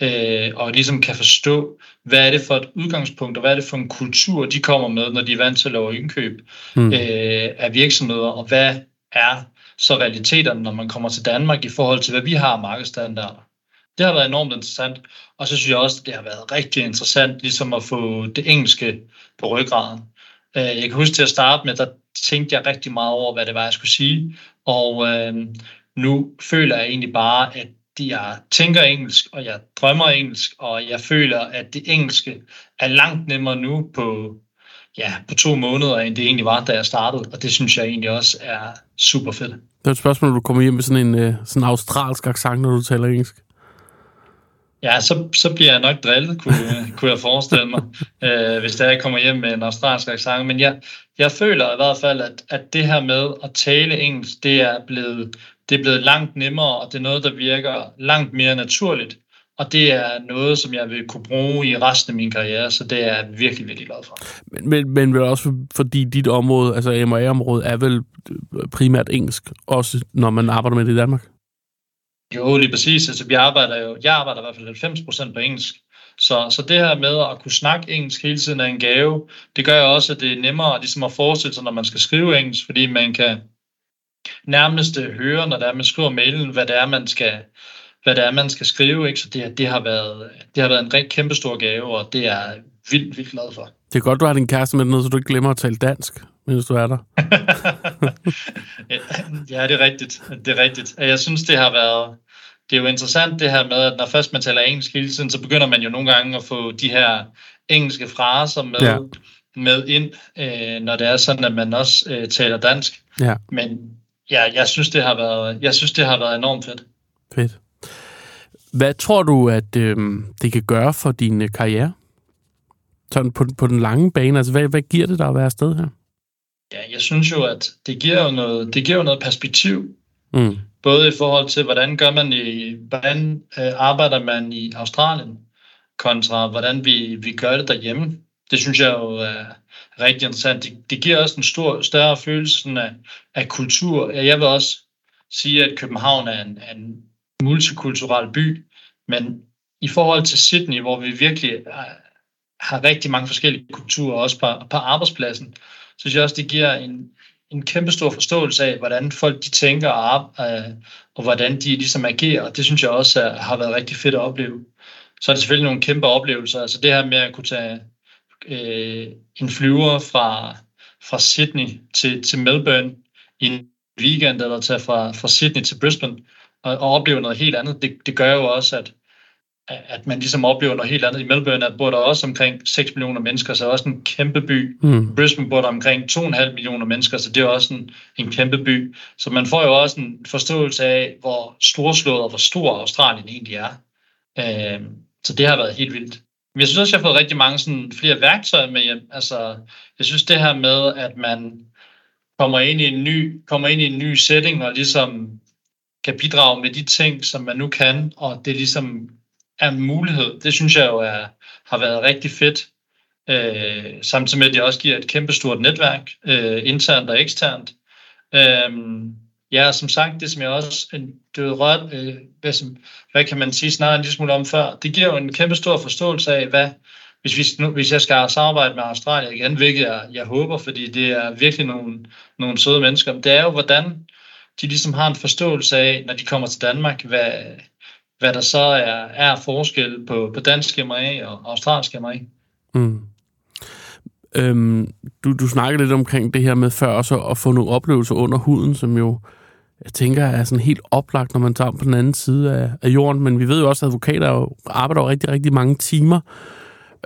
Øh, 0.00 0.50
og 0.56 0.72
ligesom 0.72 1.00
kan 1.00 1.14
forstå, 1.14 1.78
hvad 2.04 2.26
er 2.26 2.30
det 2.30 2.40
for 2.40 2.56
et 2.56 2.68
udgangspunkt, 2.74 3.36
og 3.36 3.40
hvad 3.40 3.50
er 3.50 3.54
det 3.54 3.64
for 3.64 3.76
en 3.76 3.88
kultur, 3.88 4.46
de 4.46 4.60
kommer 4.60 4.88
med, 4.88 5.12
når 5.12 5.20
de 5.22 5.32
er 5.32 5.36
vant 5.36 5.58
til 5.58 5.68
at 5.68 5.72
lave 5.72 5.96
indkøb 5.96 6.40
mm. 6.76 6.92
øh, 6.92 7.48
af 7.58 7.70
virksomheder, 7.74 8.28
og 8.28 8.44
hvad 8.44 8.74
er 9.12 9.42
så 9.78 9.96
realiteterne, 9.96 10.62
når 10.62 10.72
man 10.72 10.88
kommer 10.88 11.08
til 11.08 11.24
Danmark 11.24 11.64
i 11.64 11.68
forhold 11.68 12.00
til, 12.00 12.12
hvad 12.12 12.22
vi 12.22 12.32
har 12.32 12.52
af 12.52 12.60
markedsstandarder. 12.60 13.46
Det 13.98 14.06
har 14.06 14.12
været 14.12 14.26
enormt 14.26 14.52
interessant, 14.52 15.00
og 15.38 15.48
så 15.48 15.56
synes 15.56 15.70
jeg 15.70 15.78
også, 15.78 16.00
at 16.00 16.06
det 16.06 16.14
har 16.14 16.22
været 16.22 16.52
rigtig 16.52 16.84
interessant 16.84 17.42
ligesom 17.42 17.72
at 17.74 17.82
få 17.82 18.26
det 18.26 18.50
engelske 18.50 19.00
på 19.38 19.46
ryggraden. 19.48 20.00
Øh, 20.56 20.62
jeg 20.62 20.82
kan 20.82 20.92
huske 20.92 21.14
til 21.14 21.22
at 21.22 21.28
starte 21.28 21.66
med, 21.66 21.76
der 21.76 21.86
tænkte 22.28 22.56
jeg 22.56 22.66
rigtig 22.66 22.92
meget 22.92 23.12
over, 23.12 23.32
hvad 23.34 23.46
det 23.46 23.54
var, 23.54 23.64
jeg 23.64 23.72
skulle 23.72 23.90
sige, 23.90 24.36
og 24.66 25.08
øh, 25.08 25.34
nu 25.96 26.30
føler 26.40 26.76
jeg 26.76 26.86
egentlig 26.86 27.12
bare, 27.12 27.56
at 27.56 27.68
jeg 27.98 28.36
tænker 28.50 28.82
engelsk, 28.82 29.26
og 29.32 29.44
jeg 29.44 29.60
drømmer 29.80 30.08
engelsk, 30.08 30.50
og 30.58 30.88
jeg 30.90 31.00
føler, 31.00 31.40
at 31.40 31.74
det 31.74 31.82
engelske 31.86 32.40
er 32.78 32.88
langt 32.88 33.28
nemmere 33.28 33.56
nu 33.56 33.90
på, 33.94 34.34
ja, 34.98 35.14
på 35.28 35.34
to 35.34 35.54
måneder, 35.54 35.98
end 35.98 36.16
det 36.16 36.24
egentlig 36.24 36.44
var, 36.44 36.64
da 36.64 36.72
jeg 36.72 36.86
startede. 36.86 37.22
Og 37.32 37.42
det 37.42 37.52
synes 37.52 37.76
jeg 37.76 37.86
egentlig 37.86 38.10
også 38.10 38.38
er 38.40 38.60
super 38.98 39.32
fedt. 39.32 39.52
Det 39.52 39.86
er 39.86 39.90
et 39.90 39.96
spørgsmål, 39.96 40.34
du 40.34 40.40
kommer 40.40 40.62
hjem 40.62 40.74
med 40.74 40.82
sådan 40.82 41.06
en 41.06 41.14
øh, 41.14 41.34
sådan 41.44 41.64
australsk 41.64 42.26
accent, 42.26 42.60
når 42.60 42.70
du 42.70 42.82
taler 42.82 43.08
engelsk. 43.08 43.36
Ja, 44.82 45.00
så, 45.00 45.28
så 45.34 45.54
bliver 45.54 45.72
jeg 45.72 45.80
nok 45.80 45.96
drillet, 46.04 46.42
kunne, 46.42 46.54
kunne 46.96 47.10
jeg 47.10 47.18
forestille 47.18 47.66
mig, 47.66 47.82
øh, 48.24 48.60
hvis 48.60 48.80
jeg 48.80 49.02
kommer 49.02 49.18
hjem 49.18 49.36
med 49.36 49.54
en 49.54 49.62
australsk 49.62 50.08
accent. 50.08 50.46
Men 50.46 50.60
jeg, 50.60 50.80
jeg 51.18 51.32
føler 51.32 51.72
i 51.72 51.76
hvert 51.76 51.96
fald, 52.00 52.20
at, 52.20 52.42
at 52.50 52.72
det 52.72 52.86
her 52.86 53.00
med 53.00 53.34
at 53.44 53.50
tale 53.54 54.00
engelsk, 54.00 54.42
det 54.42 54.60
er, 54.60 54.78
blevet, 54.86 55.36
det 55.70 55.78
er 55.78 55.82
blevet 55.82 56.02
langt 56.02 56.36
nemmere, 56.36 56.80
og 56.80 56.92
det 56.92 56.98
er 56.98 57.02
noget, 57.02 57.24
der 57.24 57.34
virker 57.34 57.92
langt 57.98 58.32
mere 58.32 58.56
naturligt. 58.56 59.18
Og 59.58 59.72
det 59.72 59.92
er 59.92 60.10
noget, 60.28 60.58
som 60.58 60.74
jeg 60.74 60.88
vil 60.88 61.06
kunne 61.08 61.22
bruge 61.22 61.66
i 61.66 61.76
resten 61.76 62.10
af 62.10 62.14
min 62.16 62.30
karriere, 62.30 62.70
så 62.70 62.84
det 62.84 63.04
er 63.04 63.16
jeg 63.16 63.28
virkelig, 63.38 63.66
virkelig 63.68 63.86
glad 63.86 64.04
for. 64.04 64.18
Men, 64.52 64.68
men, 64.68 64.90
men 64.90 65.14
vel 65.14 65.22
også 65.22 65.52
fordi 65.74 66.04
dit 66.04 66.28
område, 66.28 66.76
altså 66.76 67.06
MA-området, 67.06 67.66
er 67.66 67.76
vel 67.76 68.00
primært 68.72 69.08
engelsk, 69.10 69.50
også 69.66 70.04
når 70.12 70.30
man 70.30 70.50
arbejder 70.50 70.76
med 70.76 70.84
det 70.84 70.92
i 70.92 70.96
Danmark? 70.96 71.28
Jo, 72.34 72.56
lige 72.56 72.70
præcis. 72.70 73.08
Altså, 73.08 73.26
vi 73.26 73.34
arbejder 73.34 73.80
jo, 73.80 73.96
jeg 74.04 74.14
arbejder 74.14 74.40
i 74.40 74.44
hvert 74.44 74.78
fald 74.78 74.98
90% 75.28 75.32
på 75.32 75.38
engelsk. 75.38 75.74
Så, 76.18 76.46
så 76.50 76.62
det 76.68 76.76
her 76.76 76.98
med 76.98 77.18
at 77.30 77.42
kunne 77.42 77.52
snakke 77.52 77.92
engelsk 77.92 78.22
hele 78.22 78.38
tiden 78.38 78.60
er 78.60 78.64
en 78.64 78.78
gave, 78.78 79.28
det 79.56 79.64
gør 79.64 79.80
jo 79.80 79.94
også, 79.94 80.12
at 80.12 80.20
det 80.20 80.32
er 80.32 80.40
nemmere 80.40 80.80
ligesom 80.80 81.02
at 81.02 81.12
forestille 81.12 81.54
sig, 81.54 81.64
når 81.64 81.70
man 81.70 81.84
skal 81.84 82.00
skrive 82.00 82.38
engelsk, 82.38 82.66
fordi 82.66 82.86
man 82.86 83.14
kan 83.14 83.40
nærmest 84.46 85.00
høre, 85.00 85.48
når 85.48 85.58
det 85.58 85.68
er, 85.68 85.74
man 85.74 85.84
skriver 85.84 86.10
mailen, 86.10 86.50
hvad 86.50 86.66
det 86.66 86.80
er, 86.80 86.86
man 86.86 87.06
skal, 87.06 87.32
hvad 88.02 88.14
det 88.14 88.26
er, 88.26 88.30
man 88.30 88.50
skal 88.50 88.66
skrive. 88.66 89.08
Ikke? 89.08 89.20
Så 89.20 89.28
det, 89.28 89.58
det, 89.58 89.66
har 89.66 89.80
været, 89.80 90.30
det 90.54 90.62
har 90.62 90.68
været 90.68 90.84
en 90.84 90.94
rigtig 90.94 91.10
kæmpe 91.10 91.34
stor 91.34 91.56
gave, 91.56 91.98
og 91.98 92.08
det 92.12 92.26
er 92.26 92.32
jeg 92.32 92.54
vildt, 92.90 93.16
vildt 93.16 93.30
glad 93.30 93.54
for. 93.54 93.70
Det 93.92 93.98
er 93.98 94.02
godt, 94.02 94.20
du 94.20 94.26
har 94.26 94.32
din 94.32 94.46
kæreste 94.46 94.76
med 94.76 94.84
noget, 94.84 95.04
så 95.04 95.08
du 95.08 95.16
ikke 95.16 95.28
glemmer 95.28 95.50
at 95.50 95.56
tale 95.56 95.76
dansk, 95.76 96.20
mens 96.46 96.66
du 96.66 96.74
er 96.74 96.86
der. 96.86 96.98
ja, 99.50 99.66
det 99.66 99.74
er 99.74 99.80
rigtigt. 99.80 100.22
Det 100.44 100.58
er 100.58 100.62
rigtigt. 100.62 100.94
Jeg 100.98 101.18
synes, 101.18 101.42
det 101.42 101.56
har 101.56 101.70
været... 101.70 102.16
Det 102.70 102.76
er 102.76 102.80
jo 102.80 102.86
interessant 102.86 103.40
det 103.40 103.50
her 103.50 103.68
med, 103.68 103.76
at 103.76 103.94
når 103.98 104.06
først 104.06 104.32
man 104.32 104.42
taler 104.42 104.60
engelsk 104.60 104.92
hele 104.94 105.08
tiden, 105.08 105.30
så 105.30 105.42
begynder 105.42 105.66
man 105.66 105.82
jo 105.82 105.90
nogle 105.90 106.12
gange 106.12 106.36
at 106.36 106.44
få 106.44 106.72
de 106.72 106.88
her 106.88 107.24
engelske 107.68 108.08
fraser 108.08 108.62
med, 108.62 108.80
ja. 108.80 108.96
med 109.56 109.88
ind, 109.88 110.10
øh, 110.38 110.82
når 110.82 110.96
det 110.96 111.06
er 111.06 111.16
sådan, 111.16 111.44
at 111.44 111.54
man 111.54 111.74
også 111.74 112.04
øh, 112.10 112.28
taler 112.28 112.56
dansk. 112.56 113.02
Ja. 113.20 113.34
Men 113.52 113.78
ja, 114.30 114.42
jeg 114.54 114.68
synes, 114.68 114.88
det 114.88 115.02
har 115.02 115.14
været, 115.14 115.62
jeg 115.62 115.74
synes, 115.74 115.92
det 115.92 116.04
har 116.04 116.18
været 116.18 116.36
enormt 116.36 116.64
fedt. 116.64 116.84
Fedt. 117.34 117.58
Hvad 118.72 118.94
tror 118.94 119.22
du, 119.22 119.48
at 119.48 119.76
øh, 119.76 119.96
det 120.42 120.52
kan 120.52 120.62
gøre 120.62 120.94
for 120.94 121.12
din 121.12 121.42
øh, 121.42 121.48
karriere? 121.54 121.92
Sådan 123.12 123.32
på, 123.32 123.46
på 123.58 123.66
den 123.66 123.80
lange 123.80 124.12
bane, 124.12 124.38
altså 124.38 124.52
hvad, 124.52 124.68
hvad 124.68 124.82
giver 124.82 125.06
det 125.06 125.18
dig 125.18 125.28
at 125.28 125.34
være 125.34 125.44
afsted 125.44 125.74
her? 125.74 125.86
Ja, 126.72 126.78
jeg 126.92 127.00
synes 127.00 127.30
jo, 127.30 127.44
at 127.44 127.70
det 127.86 127.98
giver 127.98 128.24
jo 128.24 128.30
noget, 128.30 128.74
det 128.74 128.84
giver 128.84 128.98
jo 128.98 129.04
noget 129.04 129.20
perspektiv. 129.20 129.94
Mm. 130.34 130.58
Både 130.82 131.08
i 131.08 131.12
forhold 131.18 131.48
til, 131.48 131.64
hvordan 131.64 131.96
gør 131.96 132.10
man 132.10 132.32
i, 132.32 132.76
hvordan 132.88 133.42
øh, 133.58 133.72
arbejder 133.76 134.24
man 134.24 134.52
i 134.52 134.72
Australien, 134.76 135.38
kontra 135.98 136.46
hvordan 136.46 136.84
vi, 136.84 137.16
vi 137.16 137.32
gør 137.32 137.56
det 137.56 137.68
derhjemme. 137.68 138.18
Det 138.50 138.58
synes 138.58 138.80
jeg 138.80 138.92
jo 138.92 139.10
er 139.10 139.44
rigtig 140.00 140.26
interessant. 140.26 140.64
Det, 140.64 140.90
det 140.90 141.02
giver 141.02 141.22
også 141.22 141.36
en 141.36 141.42
stor, 141.42 141.82
større 141.82 142.16
følelse 142.16 142.70
af, 142.80 142.90
af 143.34 143.48
kultur. 143.48 144.10
Jeg 144.10 144.38
vil 144.38 144.46
også 144.46 144.78
sige, 145.30 145.64
at 145.64 145.78
København 145.78 146.28
er 146.28 146.44
en, 146.44 146.62
en 146.76 147.02
multikulturel 147.42 148.32
by, 148.32 148.64
men 149.08 149.42
i 149.80 149.88
forhold 149.88 150.24
til 150.24 150.38
Sydney, 150.38 150.80
hvor 150.80 151.00
vi 151.00 151.10
virkelig 151.10 151.52
øh, 151.52 151.72
har 152.60 152.84
rigtig 152.84 153.10
mange 153.10 153.26
forskellige 153.26 153.66
kulturer, 153.72 154.16
også 154.16 154.38
på, 154.38 154.46
på 154.70 154.76
arbejdspladsen, 154.76 155.54
så 155.54 155.94
synes 155.98 156.14
jeg 156.14 156.22
også, 156.22 156.36
det 156.36 156.48
giver 156.48 156.74
en, 156.74 157.10
en 157.50 157.62
kæmpe 157.66 157.92
stor 157.92 158.10
forståelse 158.10 158.64
af, 158.64 158.78
hvordan 158.78 159.12
folk 159.12 159.44
de 159.44 159.50
tænker 159.50 159.88
og, 159.88 160.46
øh, 160.46 160.74
og 161.14 161.22
hvordan 161.22 161.60
de 161.60 161.76
ligesom 161.76 162.04
agerer. 162.04 162.42
Og 162.42 162.56
det 162.56 162.64
synes 162.64 162.82
jeg 162.82 162.90
også 162.90 163.22
er, 163.22 163.36
har 163.36 163.56
været 163.56 163.74
rigtig 163.74 163.96
fedt 163.96 164.14
at 164.14 164.20
opleve. 164.20 164.64
Så 165.20 165.32
er 165.32 165.34
det 165.34 165.40
selvfølgelig 165.40 165.64
nogle 165.64 165.80
kæmpe 165.80 166.06
oplevelser. 166.06 166.60
Altså 166.60 166.80
det 166.80 166.92
her 166.92 167.06
med 167.06 167.18
at 167.18 167.32
kunne 167.32 167.44
tage 167.44 167.80
øh, 168.48 169.06
en 169.36 169.48
flyver 169.48 169.98
fra, 169.98 170.56
fra 171.02 171.18
Sydney 171.18 171.68
til, 171.94 172.22
til 172.22 172.38
Melbourne 172.38 172.94
i 173.40 173.46
en 173.46 173.66
weekend, 174.00 174.40
eller 174.40 174.60
tage 174.60 174.80
fra, 174.80 175.12
fra 175.12 175.28
Sydney 175.28 175.62
til 175.62 175.78
Brisbane, 175.80 176.18
og, 176.62 176.78
og 176.78 176.90
opleve 176.90 177.20
noget 177.20 177.36
helt 177.36 177.54
andet, 177.54 177.82
det, 177.82 177.96
det 178.06 178.16
gør 178.16 178.34
jo 178.34 178.44
også, 178.44 178.78
at, 178.78 178.92
at 179.68 180.06
man 180.06 180.18
ligesom 180.18 180.44
oplever 180.44 180.74
noget 180.74 180.90
helt 180.90 181.04
andet. 181.04 181.20
I 181.20 181.24
Melbourne 181.24 181.66
at 181.66 181.78
bor 181.78 181.90
der 181.90 181.98
også 181.98 182.26
omkring 182.26 182.68
6 182.68 182.94
millioner 182.94 183.20
mennesker, 183.20 183.54
så 183.54 183.66
er 183.66 183.70
også 183.70 183.88
en 183.88 184.02
kæmpe 184.02 184.40
by. 184.40 184.78
Mm. 184.82 185.14
Brisbane 185.14 185.48
bor 185.48 185.60
der 185.60 185.68
omkring 185.68 186.04
2,5 186.12 186.52
millioner 186.52 186.86
mennesker, 186.86 187.18
så 187.18 187.30
det 187.30 187.42
er 187.42 187.46
også 187.46 187.74
en, 187.74 187.90
en 188.16 188.30
kæmpe 188.30 188.58
by. 188.58 188.94
Så 189.18 189.30
man 189.30 189.46
får 189.46 189.62
jo 189.62 189.82
også 189.82 190.00
en 190.00 190.26
forståelse 190.26 190.84
af, 190.84 191.16
hvor 191.20 191.56
storslået 191.60 192.20
og 192.20 192.28
hvor 192.28 192.38
stor 192.38 192.78
Australien 192.80 193.28
egentlig 193.28 193.54
er. 193.54 193.70
Øh, 194.38 194.80
så 195.24 195.34
det 195.34 195.46
har 195.46 195.56
været 195.56 195.74
helt 195.74 195.92
vildt. 195.94 196.22
Men 196.54 196.60
jeg 196.60 196.68
synes 196.68 196.78
også, 196.78 196.96
jeg 196.96 197.00
har 197.00 197.08
fået 197.08 197.20
rigtig 197.20 197.36
mange 197.36 197.58
sådan, 197.58 197.92
flere 197.92 198.20
værktøjer 198.20 198.70
med 198.70 198.82
hjem. 198.82 199.08
Altså, 199.10 199.58
jeg 199.98 200.06
synes 200.06 200.22
det 200.22 200.40
her 200.40 200.54
med, 200.54 200.94
at 200.96 201.16
man 201.16 201.66
kommer 202.38 202.60
ind 202.60 202.80
i 202.80 202.84
en 202.84 203.04
ny, 203.04 203.44
kommer 203.46 203.68
ind 203.68 203.80
i 203.80 203.86
en 203.86 203.98
ny 203.98 204.14
setting 204.14 204.64
og 204.64 204.72
ligesom 204.72 205.40
kan 206.04 206.16
bidrage 206.18 206.60
med 206.60 206.70
de 206.70 206.84
ting, 206.84 207.24
som 207.24 207.42
man 207.42 207.56
nu 207.56 207.68
kan, 207.68 208.12
og 208.16 208.42
det 208.44 208.56
ligesom 208.56 209.08
er 209.58 209.68
en 209.70 209.80
mulighed. 209.80 210.40
Det 210.40 210.54
synes 210.54 210.76
jeg 210.76 210.86
jo 210.86 210.98
er, 210.98 211.26
har 211.66 211.78
været 211.78 212.02
rigtig 212.02 212.30
fedt. 212.30 212.68
Øh, 213.30 214.02
samtidig 214.02 214.38
med, 214.38 214.46
at 214.46 214.54
det 214.54 214.62
også 214.62 214.80
giver 214.80 214.98
et 214.98 215.08
kæmpestort 215.08 215.60
netværk, 215.60 216.10
øh, 216.26 216.62
internt 216.64 217.10
og 217.10 217.20
eksternt. 217.20 217.72
Øh, 218.34 218.70
ja, 219.52 219.72
som 219.72 219.88
sagt, 219.88 220.20
det 220.20 220.30
som 220.30 220.42
jeg 220.42 220.50
også 220.50 220.88
øh, 220.92 221.00
døde 221.36 221.50
er 221.50 221.54
rørt, 221.54 221.94
øh, 221.94 222.14
hvad, 222.40 222.52
som, 222.52 222.76
hvad 223.12 223.24
kan 223.24 223.38
man 223.38 223.52
sige 223.52 223.70
snart 223.70 223.94
en 223.94 224.02
lille 224.02 224.14
smule 224.14 224.32
om 224.32 224.44
før, 224.44 224.78
det 224.82 224.92
giver 224.94 225.06
jo 225.06 225.16
en 225.16 225.32
kæmpe 225.32 225.54
stor 225.54 225.78
forståelse 225.78 226.34
af, 226.34 226.46
hvad, 226.46 226.68
hvis, 227.22 227.38
vi, 227.38 227.64
nu, 227.64 227.70
hvis 227.70 227.92
jeg 227.92 228.00
skal 228.00 228.30
samarbejde 228.30 228.74
med 228.74 228.82
Australien 228.82 229.34
igen, 229.34 229.56
hvilket 229.56 229.80
jeg, 229.80 230.02
jeg 230.12 230.24
håber, 230.24 230.58
fordi 230.58 230.90
det 230.90 231.10
er 231.10 231.34
virkelig 231.34 231.66
nogle, 231.66 231.98
nogle 232.38 232.58
søde 232.58 232.80
mennesker, 232.80 233.20
det 233.20 233.32
er 233.32 233.42
jo, 233.42 233.50
hvordan 233.50 234.06
de 234.60 234.66
ligesom 234.66 234.92
har 234.92 235.06
en 235.06 235.16
forståelse 235.16 235.76
af, 235.76 236.04
når 236.06 236.14
de 236.14 236.24
kommer 236.24 236.46
til 236.46 236.62
Danmark, 236.62 237.04
hvad, 237.04 237.32
hvad 238.18 238.32
der 238.32 238.40
så 238.40 238.58
er, 238.58 239.04
er 239.04 239.36
forskel 239.36 240.06
på, 240.06 240.30
på 240.34 240.40
dansk 240.40 240.78
MRA 240.78 241.26
og 241.26 241.50
australsk 241.50 242.00
MRA. 242.00 242.14
Mm. 242.74 243.00
Øhm, 244.36 244.92
du, 245.24 245.32
du 245.32 245.48
snakkede 245.48 245.82
lidt 245.82 245.92
omkring 245.92 246.34
det 246.34 246.42
her 246.42 246.54
med 246.54 246.70
før 246.70 246.86
også 246.86 247.20
at 247.20 247.38
få 247.38 247.52
nogle 247.52 247.70
oplevelser 247.70 248.14
under 248.14 248.38
huden, 248.38 248.74
som 248.74 248.96
jo 248.96 249.18
jeg 249.84 249.92
tænker 249.92 250.24
er 250.24 250.44
sådan 250.44 250.64
helt 250.64 250.80
oplagt, 250.90 251.34
når 251.34 251.40
man 251.40 251.54
tager 251.54 251.70
på 251.70 251.84
den 251.84 251.94
anden 251.94 252.14
side 252.14 252.52
af, 252.52 252.70
af 252.82 252.88
jorden. 252.88 253.22
Men 253.22 253.38
vi 253.38 253.48
ved 253.48 253.60
jo 253.60 253.68
også, 253.68 253.86
at 253.86 253.88
advokater 253.88 254.30
jo 254.30 254.56
arbejder 254.66 255.02
jo 255.02 255.08
rigtig, 255.08 255.28
rigtig 255.28 255.52
mange 255.52 255.74
timer. 255.74 256.20